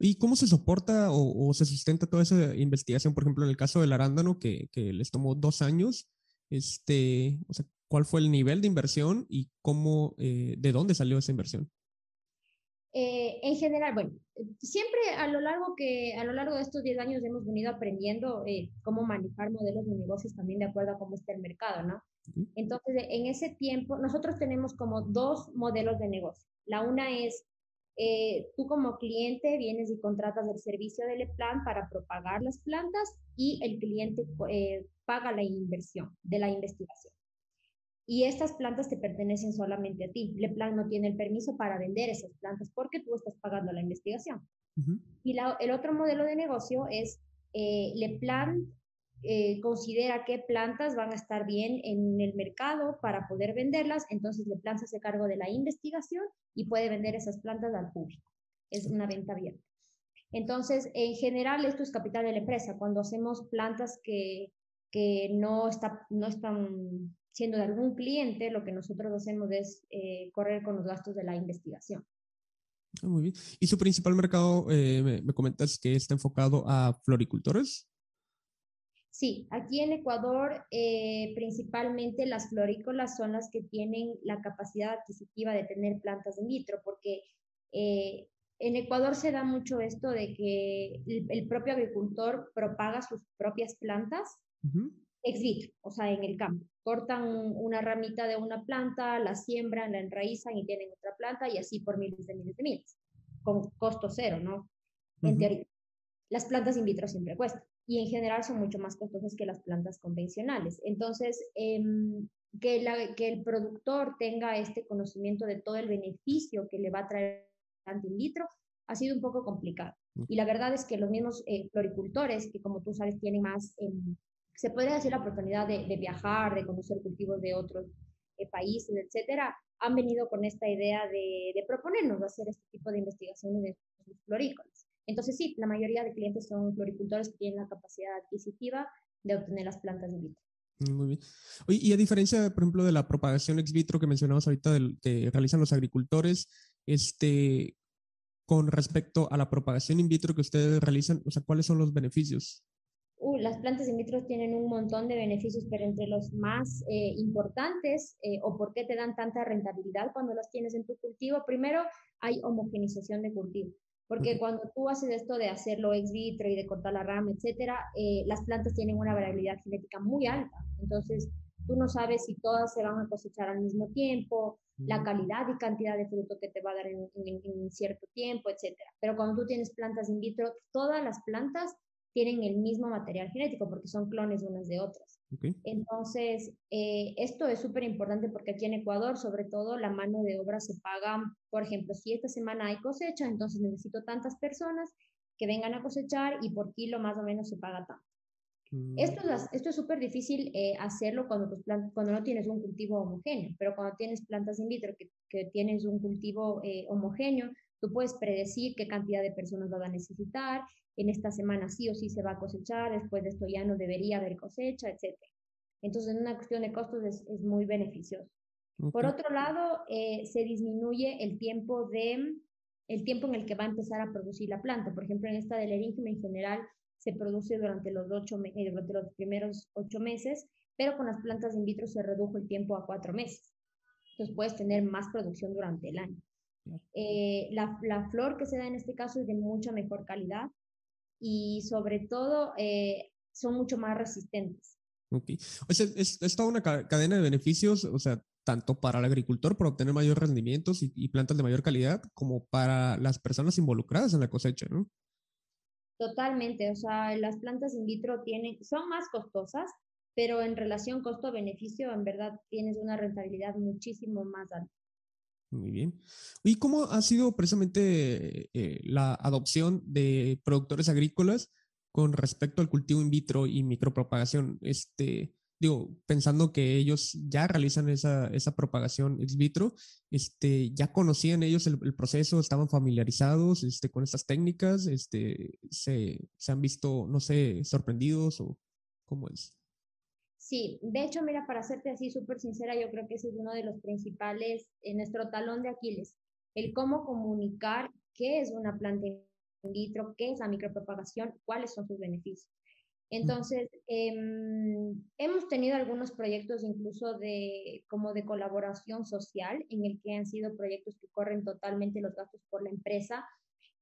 ¿Y 0.00 0.16
cómo 0.16 0.34
se 0.34 0.48
soporta 0.48 1.12
o, 1.12 1.54
se 1.54 1.64
sustenta 1.64 2.08
toda 2.08 2.24
esa 2.24 2.56
investigación? 2.56 3.14
Por 3.14 3.22
ejemplo, 3.22 3.44
en 3.44 3.50
el 3.50 3.56
caso 3.56 3.80
del 3.80 3.92
arándano, 3.92 4.40
que, 4.40 4.68
que, 4.72 4.92
les 4.92 5.12
tomó 5.12 5.36
dos 5.36 5.62
años, 5.62 6.08
este, 6.50 7.38
o 7.46 7.54
sea, 7.54 7.64
¿cuál 7.86 8.04
fue 8.04 8.20
el 8.20 8.32
nivel 8.32 8.62
de 8.62 8.66
inversión 8.66 9.26
y 9.28 9.48
cómo, 9.62 10.16
eh, 10.18 10.56
de 10.58 10.72
dónde 10.72 10.96
salió 10.96 11.18
esa 11.18 11.30
inversión? 11.30 11.70
Eh, 13.00 13.38
en 13.44 13.54
general, 13.54 13.94
bueno, 13.94 14.10
siempre 14.58 14.98
a 15.16 15.28
lo 15.28 15.40
largo 15.40 15.76
que 15.76 16.14
a 16.14 16.24
lo 16.24 16.32
largo 16.32 16.56
de 16.56 16.62
estos 16.62 16.82
10 16.82 16.98
años 16.98 17.22
hemos 17.22 17.46
venido 17.46 17.70
aprendiendo 17.70 18.42
eh, 18.44 18.70
cómo 18.82 19.04
manejar 19.04 19.52
modelos 19.52 19.86
de 19.86 19.94
negocios 19.94 20.34
también 20.34 20.58
de 20.58 20.64
acuerdo 20.64 20.94
a 20.94 20.98
cómo 20.98 21.14
está 21.14 21.32
el 21.32 21.40
mercado, 21.40 21.84
¿no? 21.84 22.02
Entonces, 22.56 23.04
en 23.08 23.26
ese 23.26 23.50
tiempo, 23.50 23.98
nosotros 23.98 24.36
tenemos 24.40 24.74
como 24.74 25.02
dos 25.02 25.48
modelos 25.54 26.00
de 26.00 26.08
negocio. 26.08 26.44
La 26.66 26.82
una 26.82 27.16
es 27.16 27.46
eh, 27.98 28.48
tú 28.56 28.66
como 28.66 28.98
cliente 28.98 29.58
vienes 29.58 29.92
y 29.92 30.00
contratas 30.00 30.48
el 30.48 30.58
servicio 30.58 31.06
del 31.06 31.30
plan 31.36 31.62
para 31.64 31.88
propagar 31.88 32.42
las 32.42 32.58
plantas 32.58 33.14
y 33.36 33.60
el 33.62 33.78
cliente 33.78 34.26
eh, 34.50 34.84
paga 35.04 35.30
la 35.30 35.44
inversión 35.44 36.16
de 36.24 36.40
la 36.40 36.48
investigación. 36.48 37.14
Y 38.10 38.24
estas 38.24 38.54
plantas 38.54 38.88
te 38.88 38.96
pertenecen 38.96 39.52
solamente 39.52 40.06
a 40.06 40.10
ti. 40.10 40.32
Le 40.38 40.48
plan 40.48 40.74
no 40.74 40.88
tiene 40.88 41.08
el 41.08 41.16
permiso 41.16 41.58
para 41.58 41.78
vender 41.78 42.08
esas 42.08 42.32
plantas 42.40 42.70
porque 42.74 43.00
tú 43.00 43.14
estás 43.14 43.34
pagando 43.42 43.70
la 43.70 43.82
investigación. 43.82 44.48
Y 45.22 45.36
el 45.60 45.70
otro 45.72 45.92
modelo 45.92 46.24
de 46.24 46.34
negocio 46.34 46.86
es 46.90 47.20
eh, 47.52 47.92
Le 47.96 48.18
Plan 48.18 48.72
eh, 49.22 49.60
considera 49.60 50.24
qué 50.24 50.38
plantas 50.38 50.96
van 50.96 51.10
a 51.10 51.16
estar 51.16 51.44
bien 51.44 51.80
en 51.84 52.20
el 52.20 52.34
mercado 52.34 52.98
para 53.02 53.26
poder 53.26 53.52
venderlas, 53.52 54.06
entonces 54.10 54.46
le 54.46 54.56
planta 54.56 54.84
ese 54.84 55.00
cargo 55.00 55.26
de 55.26 55.36
la 55.36 55.50
investigación 55.50 56.24
y 56.54 56.66
puede 56.66 56.88
vender 56.88 57.14
esas 57.14 57.40
plantas 57.40 57.74
al 57.74 57.90
público. 57.92 58.30
Es 58.70 58.86
una 58.86 59.06
venta 59.06 59.32
abierta. 59.32 59.62
Entonces, 60.30 60.90
en 60.94 61.14
general, 61.16 61.64
esto 61.64 61.82
es 61.82 61.90
capital 61.90 62.24
de 62.24 62.32
la 62.32 62.38
empresa. 62.38 62.78
Cuando 62.78 63.00
hacemos 63.00 63.48
plantas 63.50 63.98
que, 64.02 64.52
que 64.92 65.30
no, 65.34 65.68
está, 65.68 66.06
no 66.10 66.28
están 66.28 67.16
siendo 67.38 67.56
de 67.56 67.62
algún 67.62 67.94
cliente, 67.94 68.50
lo 68.50 68.64
que 68.64 68.72
nosotros 68.72 69.12
hacemos 69.12 69.48
es 69.52 69.86
eh, 69.90 70.28
correr 70.32 70.64
con 70.64 70.74
los 70.74 70.84
gastos 70.84 71.14
de 71.14 71.22
la 71.22 71.36
investigación. 71.36 72.04
Ah, 73.00 73.06
muy 73.06 73.22
bien. 73.22 73.34
¿Y 73.60 73.68
su 73.68 73.78
principal 73.78 74.16
mercado, 74.16 74.66
eh, 74.72 75.02
me, 75.04 75.22
me, 75.22 75.32
comentas 75.32 75.78
que 75.78 75.94
está 75.94 76.14
enfocado 76.14 76.64
a 76.66 76.98
floricultores? 77.04 77.88
Sí, 79.12 79.46
aquí 79.50 79.80
en 79.80 79.92
Ecuador 79.92 80.64
eh, 80.72 81.32
principalmente 81.36 82.26
las 82.26 82.48
florícolas 82.50 83.16
son 83.16 83.32
las 83.32 83.48
que 83.50 83.62
tienen 83.62 84.16
la 84.24 84.40
capacidad 84.40 84.94
adquisitiva 84.94 85.52
de 85.52 85.64
tener 85.64 86.00
plantas 86.00 86.38
in 86.38 86.48
vitro, 86.48 86.78
porque 86.84 87.22
eh, 87.72 88.26
en 88.58 88.74
Ecuador 88.74 89.14
se 89.14 89.30
da 89.30 89.44
mucho 89.44 89.80
esto 89.80 90.10
de 90.10 90.34
que 90.34 91.02
el, 91.06 91.46
propio 91.46 91.74
agricultor 91.74 92.50
propaga 92.52 93.00
sus 93.02 93.22
propias 93.36 93.76
plantas 93.76 94.28
ex 95.22 95.40
vitro, 95.40 95.72
o 95.82 95.90
sea, 95.92 96.10
en 96.10 96.24
el 96.24 96.36
campo. 96.36 96.66
Cortan 96.88 97.22
una 97.54 97.82
ramita 97.82 98.26
de 98.26 98.36
una 98.36 98.64
planta, 98.64 99.18
la 99.18 99.34
siembran, 99.34 99.92
la 99.92 100.00
enraizan 100.00 100.56
y 100.56 100.64
tienen 100.64 100.88
otra 100.96 101.14
planta 101.18 101.46
y 101.46 101.58
así 101.58 101.80
por 101.80 101.98
miles 101.98 102.26
de 102.26 102.34
miles 102.34 102.56
de 102.56 102.62
miles, 102.62 102.96
con 103.42 103.68
costo 103.72 104.08
cero, 104.08 104.38
¿no? 104.40 104.70
En 105.20 105.36
teoría. 105.36 105.66
Las 106.30 106.46
plantas 106.46 106.78
in 106.78 106.86
vitro 106.86 107.06
siempre 107.06 107.36
cuestan 107.36 107.62
y 107.86 108.00
en 108.00 108.06
general 108.06 108.42
son 108.42 108.58
mucho 108.58 108.78
más 108.78 108.96
costosas 108.96 109.36
que 109.36 109.44
las 109.44 109.60
plantas 109.60 109.98
convencionales. 109.98 110.80
Entonces, 110.82 111.38
em, 111.54 112.26
que, 112.58 112.80
la, 112.80 113.14
que 113.14 113.28
el 113.28 113.42
productor 113.42 114.16
tenga 114.18 114.56
este 114.56 114.86
conocimiento 114.86 115.44
de 115.44 115.60
todo 115.60 115.76
el 115.76 115.88
beneficio 115.88 116.68
que 116.70 116.78
le 116.78 116.88
va 116.88 117.00
a 117.00 117.08
traer 117.08 117.50
planta 117.84 118.06
in 118.06 118.16
vitro 118.16 118.48
ha 118.86 118.94
sido 118.94 119.14
un 119.14 119.20
poco 119.20 119.44
complicado. 119.44 119.92
Y 120.26 120.36
la 120.36 120.46
verdad 120.46 120.72
es 120.72 120.86
que 120.86 120.96
los 120.96 121.10
mismos 121.10 121.44
eh, 121.46 121.68
floricultores, 121.70 122.50
que 122.50 122.62
como 122.62 122.80
tú 122.80 122.94
sabes 122.94 123.20
tienen 123.20 123.42
más, 123.42 123.74
em, 123.76 124.16
se 124.58 124.70
puede 124.70 124.92
decir 124.92 125.12
la 125.12 125.18
oportunidad 125.18 125.68
de, 125.68 125.86
de, 125.86 125.96
viajar, 125.96 126.56
de 126.56 126.66
conocer 126.66 127.00
cultivos 127.00 127.40
de 127.40 127.54
otros 127.54 127.86
eh, 128.38 128.48
países, 128.50 128.96
etcétera, 128.96 129.56
han 129.78 129.94
venido 129.94 130.28
con 130.28 130.44
esta 130.44 130.68
idea 130.68 131.06
de, 131.06 131.52
de 131.54 131.64
proponernos 131.64 132.20
hacer 132.24 132.48
este 132.48 132.64
tipo 132.72 132.90
de 132.90 132.98
investigaciones 132.98 133.62
de 133.62 133.76
los 134.04 134.20
florícolas. 134.26 134.88
Entonces 135.06 135.36
sí, 135.36 135.54
la 135.58 135.68
mayoría 135.68 136.02
de 136.02 136.12
clientes 136.12 136.48
son 136.48 136.74
floricultores 136.74 137.28
que 137.28 137.38
tienen 137.38 137.60
la 137.60 137.68
capacidad 137.68 138.10
adquisitiva 138.16 138.88
de 139.22 139.36
obtener 139.36 139.64
las 139.64 139.78
plantas 139.78 140.12
in 140.12 140.22
vitro. 140.22 140.42
Mm, 140.80 140.92
muy 140.92 141.06
bien. 141.06 141.20
Y 141.68 141.92
a 141.92 141.96
diferencia, 141.96 142.50
por 142.50 142.64
ejemplo, 142.64 142.82
de 142.82 142.92
la 142.92 143.06
propagación 143.06 143.60
ex 143.60 143.70
vitro 143.70 144.00
que 144.00 144.08
mencionamos 144.08 144.48
ahorita 144.48 144.72
del, 144.72 144.98
que 145.00 145.30
realizan 145.30 145.60
los 145.60 145.72
agricultores, 145.72 146.48
este, 146.84 147.76
con 148.44 148.66
respecto 148.72 149.28
a 149.30 149.36
la 149.36 149.50
propagación 149.50 150.00
in 150.00 150.08
vitro 150.08 150.34
que 150.34 150.40
ustedes 150.40 150.80
realizan, 150.80 151.22
o 151.24 151.30
sea, 151.30 151.44
¿cuáles 151.44 151.66
son 151.66 151.78
los 151.78 151.92
beneficios? 151.92 152.64
Uh, 153.20 153.36
las 153.38 153.58
plantas 153.58 153.88
in 153.88 153.96
vitro 153.96 154.24
tienen 154.26 154.54
un 154.54 154.68
montón 154.68 155.08
de 155.08 155.16
beneficios, 155.16 155.66
pero 155.68 155.84
entre 155.84 156.06
los 156.06 156.32
más 156.32 156.84
eh, 156.88 157.14
importantes, 157.16 158.16
eh, 158.22 158.38
o 158.42 158.56
por 158.56 158.72
qué 158.74 158.84
te 158.84 158.94
dan 158.94 159.16
tanta 159.16 159.44
rentabilidad 159.44 160.12
cuando 160.12 160.34
las 160.34 160.50
tienes 160.50 160.74
en 160.74 160.86
tu 160.86 160.96
cultivo, 160.98 161.42
primero 161.44 161.80
hay 162.20 162.40
homogenización 162.44 163.22
de 163.22 163.32
cultivo. 163.32 163.70
Porque 164.06 164.38
cuando 164.38 164.62
tú 164.74 164.88
haces 164.88 165.10
esto 165.10 165.36
de 165.36 165.48
hacerlo 165.48 165.92
ex 165.92 166.12
vitro 166.12 166.48
y 166.48 166.54
de 166.54 166.66
cortar 166.66 166.92
la 166.92 167.02
rama, 167.02 167.32
etcétera, 167.32 167.78
eh, 167.96 168.22
las 168.26 168.42
plantas 168.44 168.74
tienen 168.74 168.96
una 168.96 169.14
variabilidad 169.14 169.58
genética 169.64 169.98
muy 169.98 170.26
alta. 170.26 170.56
Entonces, 170.80 171.28
tú 171.66 171.76
no 171.76 171.88
sabes 171.88 172.24
si 172.24 172.34
todas 172.36 172.72
se 172.72 172.82
van 172.82 173.00
a 173.00 173.08
cosechar 173.08 173.48
al 173.48 173.60
mismo 173.60 173.88
tiempo, 173.88 174.60
la 174.78 175.02
calidad 175.02 175.46
y 175.52 175.58
cantidad 175.58 175.96
de 175.96 176.08
fruto 176.08 176.38
que 176.40 176.48
te 176.48 176.62
va 176.62 176.70
a 176.70 176.76
dar 176.76 176.86
en, 176.86 177.10
en 177.16 177.70
cierto 177.70 178.06
tiempo, 178.14 178.48
etcétera. 178.48 178.90
Pero 179.00 179.16
cuando 179.16 179.42
tú 179.42 179.46
tienes 179.46 179.74
plantas 179.74 180.08
in 180.08 180.20
vitro, 180.20 180.54
todas 180.72 181.02
las 181.02 181.20
plantas 181.24 181.74
tienen 182.12 182.42
el 182.42 182.56
mismo 182.56 182.88
material 182.88 183.30
genético 183.30 183.68
porque 183.68 183.88
son 183.88 184.08
clones 184.08 184.42
unas 184.42 184.68
de 184.68 184.80
otras. 184.80 185.20
Entonces, 185.64 186.54
eh, 186.70 187.14
esto 187.16 187.46
es 187.46 187.60
súper 187.60 187.82
importante 187.82 188.28
porque 188.30 188.52
aquí 188.52 188.64
en 188.64 188.74
Ecuador, 188.74 189.18
sobre 189.18 189.44
todo, 189.44 189.76
la 189.76 189.90
mano 189.90 190.22
de 190.22 190.38
obra 190.38 190.58
se 190.58 190.74
paga, 190.80 191.22
por 191.50 191.62
ejemplo, 191.62 191.94
si 191.94 192.14
esta 192.14 192.28
semana 192.28 192.66
hay 192.66 192.76
cosecha, 192.78 193.26
entonces 193.26 193.60
necesito 193.60 194.02
tantas 194.04 194.36
personas 194.38 194.90
que 195.36 195.46
vengan 195.46 195.74
a 195.74 195.82
cosechar 195.82 196.38
y 196.42 196.50
por 196.50 196.74
kilo 196.74 196.98
más 196.98 197.16
o 197.18 197.22
menos 197.22 197.48
se 197.48 197.58
paga 197.58 197.84
tanto. 197.86 198.04
Mm. 198.70 198.98
Esto, 198.98 199.30
es, 199.30 199.46
esto 199.52 199.68
es 199.70 199.76
súper 199.76 199.98
difícil 199.98 200.50
eh, 200.54 200.74
hacerlo 200.80 201.26
cuando, 201.28 201.48
tus 201.48 201.62
cuando 201.94 202.12
no 202.12 202.22
tienes 202.22 202.46
un 202.46 202.60
cultivo 202.60 203.00
homogéneo, 203.00 203.54
pero 203.58 203.74
cuando 203.74 203.96
tienes 203.96 204.26
plantas 204.26 204.58
in 204.58 204.68
vitro 204.68 204.94
que, 204.98 205.10
que 205.28 205.46
tienes 205.52 205.84
un 205.84 206.00
cultivo 206.00 206.60
eh, 206.64 206.86
homogéneo, 206.88 207.50
tú 207.80 207.92
puedes 207.92 208.14
predecir 208.14 208.74
qué 208.76 208.86
cantidad 208.88 209.22
de 209.22 209.32
personas 209.32 209.70
van 209.70 209.82
a 209.82 209.88
necesitar 209.88 210.62
en 210.98 211.08
esta 211.08 211.30
semana 211.30 211.68
sí 211.68 211.88
o 211.88 211.94
sí 211.94 212.10
se 212.10 212.22
va 212.22 212.32
a 212.32 212.38
cosechar, 212.38 212.92
después 212.92 213.22
de 213.22 213.30
esto 213.30 213.46
ya 213.48 213.64
no 213.64 213.76
debería 213.76 214.18
haber 214.18 214.36
cosecha, 214.36 214.88
etc. 214.90 215.16
Entonces, 215.80 216.14
en 216.14 216.20
una 216.20 216.36
cuestión 216.36 216.62
de 216.62 216.72
costos 216.72 217.04
es, 217.04 217.24
es 217.28 217.40
muy 217.40 217.64
beneficioso. 217.64 218.28
Por 218.92 219.06
otro 219.06 219.28
lado, 219.30 219.80
eh, 219.88 220.24
se 220.26 220.44
disminuye 220.44 221.24
el 221.24 221.38
tiempo, 221.38 221.88
de, 221.88 222.36
el 222.86 223.04
tiempo 223.04 223.26
en 223.26 223.34
el 223.34 223.44
que 223.44 223.56
va 223.56 223.64
a 223.64 223.68
empezar 223.68 224.00
a 224.00 224.12
producir 224.12 224.48
la 224.48 224.62
planta. 224.62 224.94
Por 224.94 225.04
ejemplo, 225.04 225.28
en 225.28 225.36
esta 225.36 225.56
del 225.56 225.72
eringium 225.72 226.06
en 226.06 226.20
general 226.20 226.60
se 226.96 227.12
produce 227.12 227.58
durante 227.58 227.90
los, 227.90 228.08
ocho, 228.10 228.38
eh, 228.44 228.70
durante 228.70 228.92
los 228.92 229.12
primeros 229.14 229.68
ocho 229.74 229.98
meses, 229.98 230.48
pero 230.76 230.96
con 230.96 231.06
las 231.06 231.20
plantas 231.22 231.56
in 231.56 231.64
vitro 231.64 231.88
se 231.88 232.02
redujo 232.02 232.36
el 232.38 232.46
tiempo 232.46 232.76
a 232.76 232.86
cuatro 232.86 233.12
meses. 233.12 233.52
Entonces 234.12 234.34
puedes 234.36 234.54
tener 234.54 234.84
más 234.84 235.08
producción 235.12 235.54
durante 235.54 235.88
el 235.88 235.98
año. 235.98 236.16
Eh, 236.94 237.48
la, 237.52 237.78
la, 237.82 238.08
flor 238.10 238.36
que 238.36 238.46
se 238.46 238.58
da 238.58 238.66
en 238.66 238.74
este 238.74 238.94
caso 238.94 239.20
es 239.20 239.26
de 239.26 239.34
mucha 239.34 239.72
mejor 239.72 240.04
calidad, 240.04 240.50
y 241.20 241.62
sobre 241.62 242.00
todo 242.00 242.52
eh, 242.56 243.10
son 243.32 243.54
mucho 243.54 243.76
más 243.78 243.96
resistentes. 243.96 244.78
Ok. 245.10 245.30
O 245.68 245.72
sea, 245.72 245.86
es, 245.96 246.20
es, 246.20 246.36
toda 246.36 246.48
una 246.48 246.62
cadena 246.62 247.16
de 247.16 247.22
beneficios, 247.22 247.84
o 247.84 247.98
sea, 247.98 248.22
tanto 248.44 248.80
para 248.80 248.98
el 248.98 249.04
agricultor 249.04 249.56
por 249.56 249.66
obtener 249.66 249.92
mayores 249.92 250.18
rendimientos 250.18 250.82
y, 250.82 251.08
plantas 251.08 251.36
de 251.36 251.42
mayor 251.42 251.62
calidad, 251.62 252.02
como 252.14 252.46
para 252.46 252.96
las 252.96 253.18
personas 253.18 253.58
involucradas 253.58 254.14
en 254.14 254.20
la 254.20 254.30
cosecha, 254.30 254.66
¿no? 254.70 254.88
Totalmente, 255.98 256.70
o 256.70 256.76
sea, 256.76 257.16
las 257.16 257.36
plantas 257.38 257.74
in 257.74 257.84
vitro 257.84 258.22
tienen, 258.22 258.62
son 258.64 258.88
más 258.88 259.08
costosas, 259.10 259.70
pero 260.14 260.40
en 260.40 260.56
relación 260.56 261.02
costo-beneficio, 261.02 261.92
en 261.92 262.04
verdad 262.04 262.40
tienes 262.48 262.78
una 262.78 262.96
rentabilidad 262.96 263.54
muchísimo 263.56 264.24
más 264.24 264.50
alta. 264.52 264.72
Muy 265.50 265.70
bien. 265.70 266.02
¿Y 266.44 266.56
cómo 266.56 266.84
ha 266.84 267.00
sido 267.00 267.34
precisamente 267.34 268.50
eh, 268.52 268.80
la 268.84 269.14
adopción 269.14 269.82
de 269.86 270.40
productores 270.44 270.88
agrícolas 270.88 271.50
con 271.90 272.12
respecto 272.12 272.60
al 272.60 272.68
cultivo 272.68 273.00
in 273.00 273.10
vitro 273.10 273.46
y 273.46 273.62
micropropagación? 273.62 274.58
Este, 274.60 275.34
digo, 275.58 275.96
pensando 276.06 276.52
que 276.52 276.76
ellos 276.76 277.18
ya 277.28 277.46
realizan 277.46 277.88
esa, 277.88 278.26
esa 278.28 278.54
propagación 278.54 279.20
in 279.20 279.38
vitro, 279.38 279.74
este, 280.10 280.70
ya 280.74 280.92
conocían 280.92 281.42
ellos 281.42 281.66
el, 281.66 281.94
proceso, 281.94 282.40
estaban 282.40 282.68
familiarizados 282.68 283.64
este, 283.64 283.90
con 283.90 284.04
estas 284.04 284.26
técnicas, 284.26 284.86
este, 284.86 285.58
se, 285.70 286.28
se 286.36 286.52
han 286.52 286.60
visto, 286.60 287.06
no 287.08 287.20
sé, 287.20 287.64
sorprendidos 287.64 288.40
o 288.40 288.58
cómo 289.06 289.28
es. 289.30 289.54
Sí, 290.38 290.78
de 290.82 291.02
hecho, 291.02 291.22
mira, 291.22 291.46
para 291.46 291.62
serte 291.62 291.90
así 291.90 292.10
súper 292.10 292.38
sincera, 292.38 292.74
yo 292.74 292.90
creo 292.90 293.06
que 293.08 293.16
ese 293.16 293.28
es 293.28 293.34
uno 293.36 293.52
de 293.52 293.64
los 293.64 293.80
principales, 293.80 294.68
en 294.82 294.98
nuestro 294.98 295.28
talón 295.30 295.62
de 295.62 295.70
Aquiles, 295.70 296.16
el 296.54 296.72
cómo 296.72 297.04
comunicar 297.04 297.90
qué 298.14 298.40
es 298.40 298.52
una 298.52 298.78
planta 298.78 299.06
in 299.08 299.20
vitro, 299.72 300.14
qué 300.16 300.30
es 300.30 300.38
la 300.38 300.48
micropropagación, 300.48 301.34
cuáles 301.44 301.74
son 301.74 301.86
sus 301.88 301.98
beneficios. 301.98 302.48
Entonces, 303.10 303.68
em, 303.86 305.02
hemos 305.16 305.48
tenido 305.48 305.76
algunos 305.76 306.12
proyectos 306.12 306.62
incluso 306.62 307.18
de 307.18 307.84
como 307.88 308.12
de 308.12 308.24
colaboración 308.24 309.06
social, 309.06 309.64
en 309.70 309.84
el 309.86 310.00
que 310.02 310.14
han 310.14 310.26
sido 310.26 310.56
proyectos 310.56 310.98
que 310.98 311.08
corren 311.08 311.44
totalmente 311.44 312.00
los 312.00 312.14
gastos 312.14 312.42
por 312.50 312.62
la 312.62 312.70
empresa, 312.70 313.24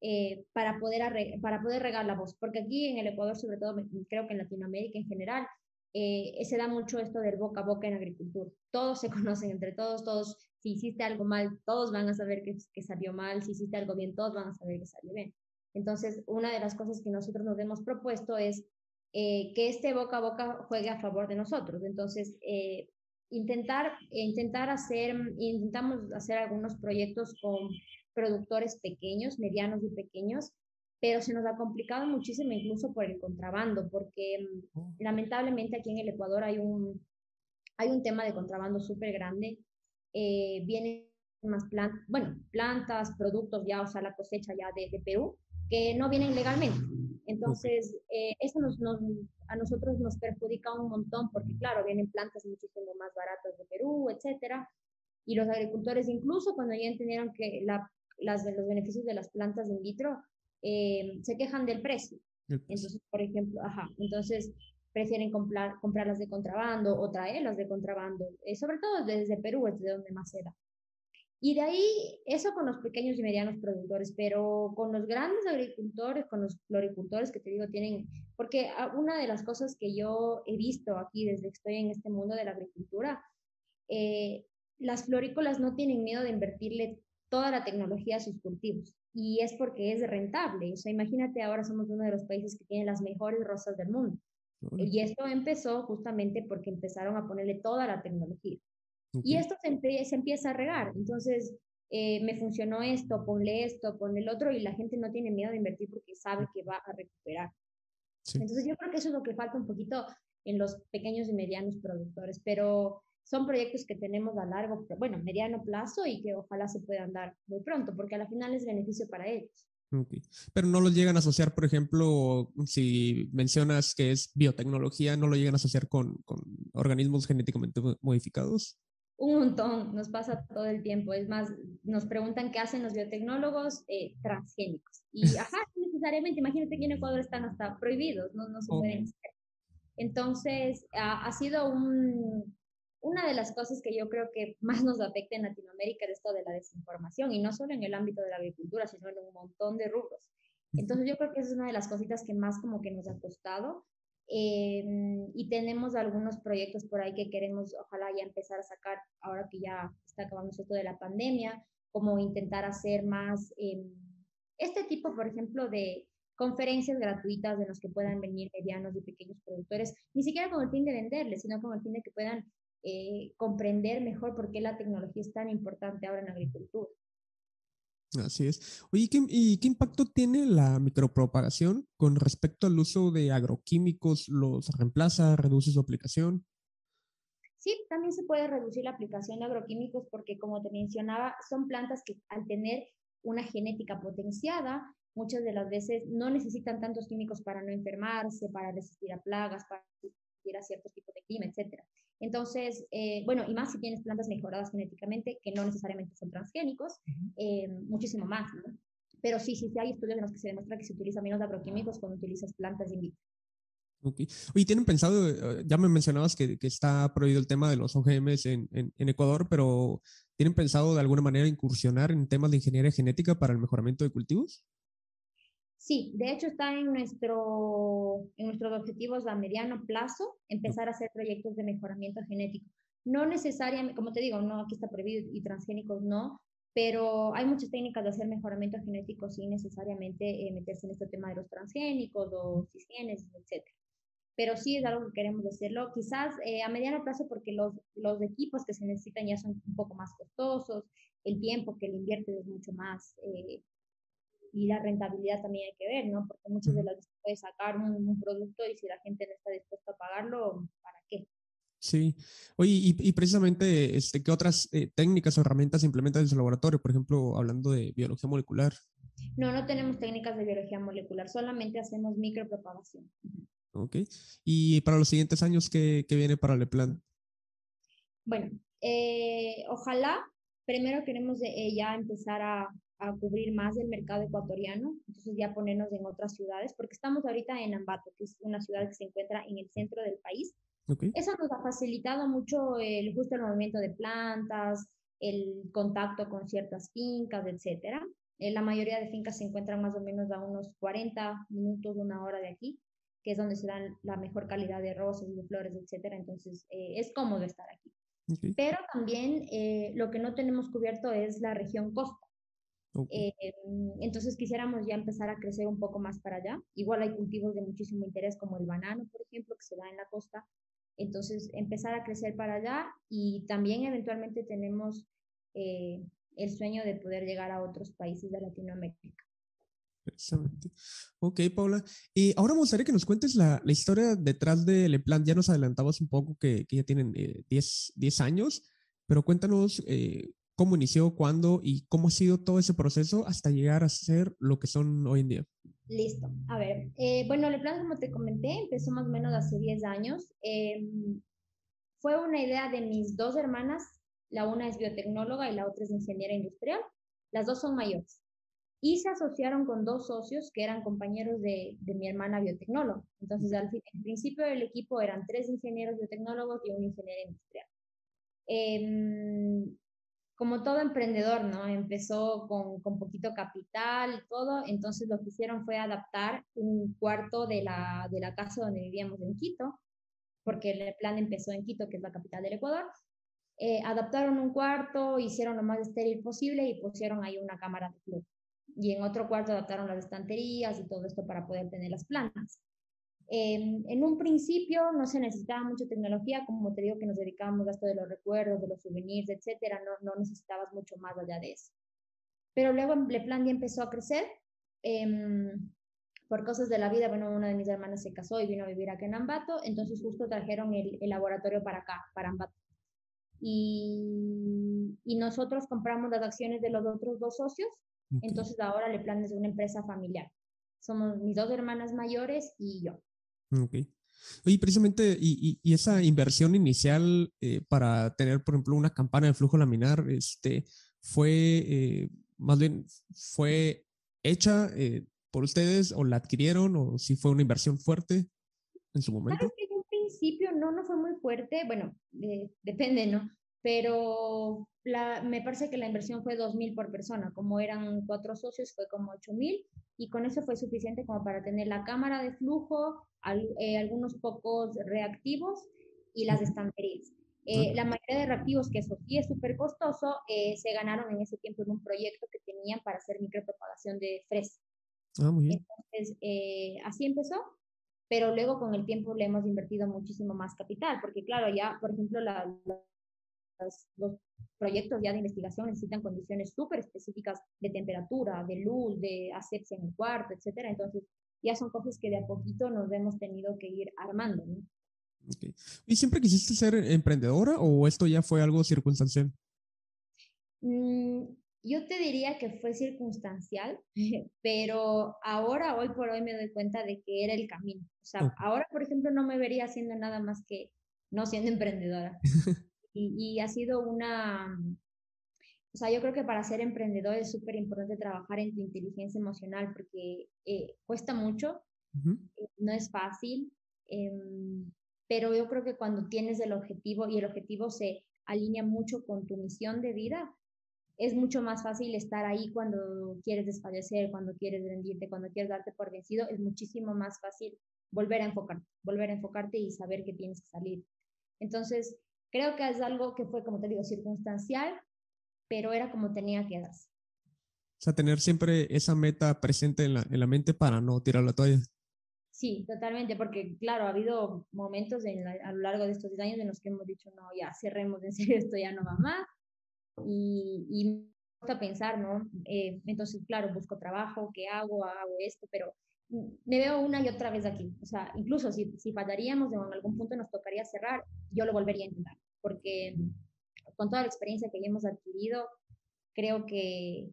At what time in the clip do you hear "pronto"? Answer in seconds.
117.61-117.92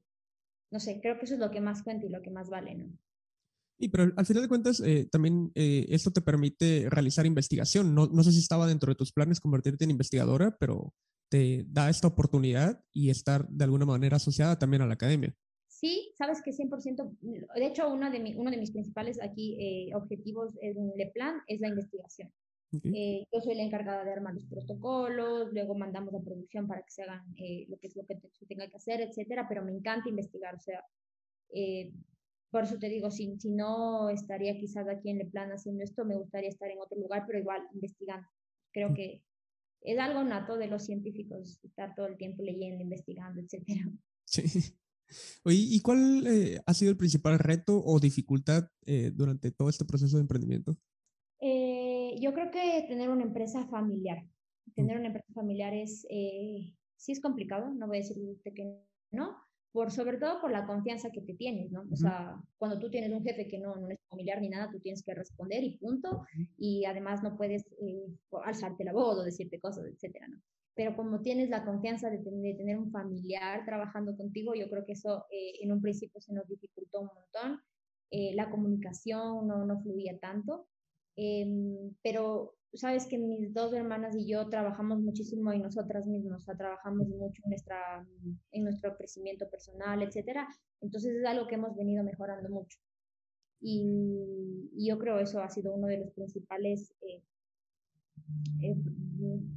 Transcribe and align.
no 0.71 0.79
sé, 0.79 0.99
creo 1.01 1.17
que 1.17 1.25
eso 1.25 1.34
es 1.34 1.39
lo 1.39 1.51
que 1.51 1.62
más 1.62 1.84
cuenta 1.84 2.06
y 2.06 2.10
lo 2.10 2.21
que 2.21 2.32
más 2.32 2.49
vale, 2.49 2.75
¿no? 2.75 2.97
Y 3.79 3.89
pero 3.89 4.13
al 4.15 4.25
final 4.25 4.43
de 4.43 4.49
cuentas, 4.49 4.79
eh, 4.79 5.10
también 5.12 5.51
eh, 5.56 5.88
esto 5.89 6.12
te 6.12 6.21
permite 6.21 6.88
realizar 6.89 7.25
investigación. 7.25 7.93
No, 7.93 8.06
no 8.06 8.23
sé 8.23 8.32
si 8.32 8.39
estaba 8.39 8.67
dentro 8.67 8.91
de 8.91 8.95
tus 8.95 9.12
planes 9.12 9.41
convertirte 9.41 9.84
en 9.84 9.91
investigadora, 9.91 10.56
pero 10.58 10.93
te 11.29 11.65
da 11.67 11.89
esta 11.89 12.08
oportunidad 12.08 12.84
y 12.93 13.10
estar 13.10 13.47
de 13.49 13.63
alguna 13.63 13.86
manera 13.86 14.17
asociada 14.17 14.60
también 14.60 14.84
a 14.84 14.86
la 14.86 14.93
academia. 14.93 15.36
Sí, 15.84 16.13
sabes 16.17 16.41
que 16.41 16.54
100%, 16.54 17.17
de 17.19 17.65
hecho, 17.65 17.91
uno 17.91 18.10
de, 18.10 18.17
mi, 18.17 18.34
uno 18.36 18.50
de 18.50 18.56
mis 18.56 18.72
principales 18.72 19.22
aquí 19.22 19.58
eh, 19.60 19.93
objetivos 19.93 20.58
en 20.62 20.93
el 20.98 21.12
plan 21.12 21.41
es 21.46 21.60
la 21.60 21.67
investigación. 21.67 22.32
Eh, 22.86 23.28
yo 23.30 23.41
soy 23.41 23.56
la 23.56 23.63
encargada 23.63 24.06
de 24.06 24.13
armar 24.13 24.34
los 24.34 24.46
protocolos, 24.46 25.52
luego 25.52 25.76
mandamos 25.76 26.15
a 26.15 26.22
producción 26.22 26.67
para 26.67 26.84
que 26.84 26.89
se 26.89 27.04
hagan 27.04 27.26
eh, 27.38 27.65
lo 27.67 27.78
que 27.80 27.88
es 27.88 27.98
lo 27.98 28.06
que 28.06 28.17
se 28.32 28.46
tenga 28.46 28.65
que 28.69 28.78
hacer, 28.78 29.02
etcétera, 29.02 29.46
pero 29.50 29.62
me 29.62 29.74
encanta 29.74 30.08
investigar, 30.08 30.56
o 30.56 30.60
sea, 30.62 30.82
por 32.50 32.63
eso 32.63 32.80
te 32.80 32.88
digo, 32.88 33.12
si, 33.12 33.38
si 33.38 33.50
no 33.50 34.10
estaría 34.10 34.58
quizás 34.58 34.88
aquí 34.88 35.10
en 35.10 35.19
el 35.19 35.28
plan 35.32 35.52
haciendo 35.52 35.84
esto, 35.84 36.06
me 36.06 36.15
gustaría 36.15 36.48
estar 36.48 36.72
en 36.72 36.80
otro 36.80 36.98
lugar, 36.98 37.26
pero 37.28 37.39
igual 37.39 37.62
investigando. 37.74 38.26
Creo 38.72 38.93
que 38.93 39.22
es 39.82 40.00
algo 40.00 40.24
nato 40.24 40.56
de 40.56 40.67
los 40.67 40.86
científicos, 40.86 41.60
estar 41.62 41.93
todo 41.93 42.06
el 42.06 42.15
tiempo 42.15 42.41
leyendo, 42.41 42.82
investigando, 42.82 43.41
etcétera. 43.41 43.91
Sí. 44.24 44.78
Oye, 45.43 45.58
¿y 45.58 45.82
cuál 45.82 46.26
eh, 46.28 46.62
ha 46.65 46.73
sido 46.73 46.91
el 46.91 46.97
principal 46.97 47.39
reto 47.39 47.82
o 47.84 47.99
dificultad 47.99 48.67
eh, 48.86 49.12
durante 49.13 49.52
todo 49.52 49.69
este 49.69 49.86
proceso 49.86 50.17
de 50.17 50.21
emprendimiento? 50.21 50.78
Eh, 51.39 52.15
yo 52.19 52.34
creo 52.34 52.52
que 52.52 52.86
tener 52.88 53.10
una 53.10 53.23
empresa 53.23 53.65
familiar. 53.67 54.26
Tener 54.76 54.97
una 54.97 55.08
empresa 55.08 55.34
familiar 55.34 55.73
es, 55.73 56.08
sí 56.95 57.12
es 57.12 57.19
complicado, 57.19 57.73
no 57.73 57.88
voy 57.88 57.97
a 57.97 57.99
decirte 57.99 58.54
que 58.54 58.82
no, 59.12 59.36
por 59.73 59.91
sobre 59.91 60.17
todo 60.17 60.39
por 60.39 60.52
la 60.52 60.65
confianza 60.65 61.10
que 61.12 61.21
te 61.21 61.34
tienes, 61.34 61.69
¿no? 61.69 61.84
O 61.91 61.95
sea, 61.97 62.41
cuando 62.58 62.80
tú 62.80 62.89
tienes 62.89 63.12
un 63.12 63.23
jefe 63.23 63.47
que 63.47 63.60
no, 63.60 63.76
no 63.76 63.89
es 63.89 63.99
familiar 64.10 64.39
ni 64.39 64.47
nada, 64.49 64.71
tú 64.71 64.80
tienes 64.80 65.04
que 65.04 65.13
responder 65.13 65.63
y 65.63 65.78
punto, 65.78 66.26
y 66.58 66.86
además 66.86 67.21
no 67.21 67.36
puedes 67.36 67.65
alzarte 68.45 68.86
la 68.86 68.93
voz 68.93 69.19
o 69.19 69.23
decirte 69.23 69.60
cosas, 69.60 69.86
etcétera, 69.86 70.28
¿no? 70.30 70.41
Pero 70.75 70.95
como 70.95 71.21
tienes 71.21 71.49
la 71.49 71.63
confianza 71.63 72.09
de, 72.09 72.17
tener 72.19 72.77
un 72.77 72.91
familiar 72.91 73.63
trabajando 73.65 74.15
contigo, 74.15 74.55
yo 74.55 74.69
creo 74.69 74.86
que 74.86 74.93
eso 74.93 75.25
eh, 75.31 75.53
en 75.62 75.71
un 75.71 75.81
principio 75.81 76.19
se 76.19 76.33
nos 76.33 76.47
dificultó 76.47 77.01
un 77.01 77.09
montón. 77.13 77.62
Eh, 78.12 78.33
la 78.36 78.49
comunicación 78.49 79.47
no, 79.47 79.65
no 79.65 79.81
fluía 79.81 80.17
tanto, 80.19 80.67
em, 81.15 81.93
pero 82.03 82.55
sabes 82.73 83.05
que 83.07 83.17
mis 83.17 83.53
dos 83.53 83.73
hermanas 83.73 84.15
y 84.15 84.27
yo 84.27 84.49
trabajamos 84.49 84.99
muchísimo 84.99 85.51
en 85.51 85.62
nosotras 85.62 86.07
mismas, 86.07 86.41
o 86.41 86.45
sea, 86.45 86.55
trabajamos 86.55 87.07
mucho 87.07 87.41
en, 87.45 87.51
nuestra, 87.51 88.07
en 88.51 88.63
nuestro 88.63 88.95
crecimiento 88.97 89.49
personal, 89.49 90.01
etcétera. 90.01 90.47
Entonces 90.81 91.15
es 91.15 91.25
algo 91.25 91.47
que 91.47 91.55
hemos 91.55 91.75
venido 91.75 92.03
mejorando 92.03 92.49
mucho. 92.49 92.79
Y, 93.62 94.69
y 94.75 94.89
yo 94.89 94.97
creo 94.99 95.19
eso 95.19 95.41
ha 95.41 95.49
sido 95.49 95.73
uno 95.73 95.88
de 95.88 95.99
los 95.99 96.12
principales 96.12 96.93
eh, 97.01 97.23
eh, 98.62 98.75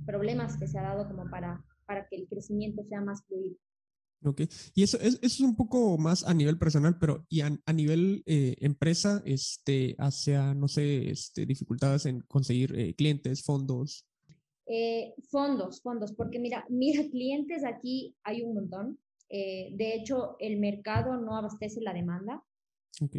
problemas 0.04 0.56
que 0.56 0.66
se 0.66 0.78
ha 0.78 0.82
dado 0.82 1.06
como 1.08 1.28
para, 1.30 1.64
para 1.86 2.06
que 2.08 2.16
el 2.16 2.28
crecimiento 2.28 2.84
sea 2.84 3.00
más 3.00 3.24
fluido. 3.26 3.56
Ok, 4.24 4.42
y 4.74 4.82
eso, 4.82 4.98
eso 4.98 5.18
es 5.20 5.40
un 5.40 5.56
poco 5.56 5.98
más 5.98 6.24
a 6.24 6.32
nivel 6.32 6.58
personal, 6.58 6.98
pero 6.98 7.26
y 7.28 7.42
a, 7.42 7.50
nivel 7.72 8.22
eh, 8.26 8.56
empresa, 8.60 9.22
este, 9.24 9.94
hacia, 9.98 10.54
no 10.54 10.68
sé, 10.68 11.10
este, 11.10 11.44
dificultades 11.44 12.06
en 12.06 12.20
conseguir 12.22 12.74
eh, 12.76 12.94
clientes, 12.94 13.44
fondos. 13.44 14.06
fondos, 15.30 15.82
fondos, 15.82 16.12
porque 16.12 16.38
mira, 16.38 16.64
mira, 16.70 17.02
clientes 17.10 17.62
aquí 17.64 18.16
hay 18.24 18.42
un 18.42 18.54
montón. 18.54 18.98
de 19.28 19.94
hecho, 19.94 20.36
el 20.40 20.58
mercado 20.58 21.16
no 21.18 21.36
abastece 21.36 21.80
la 21.82 21.92
demanda. 21.92 22.42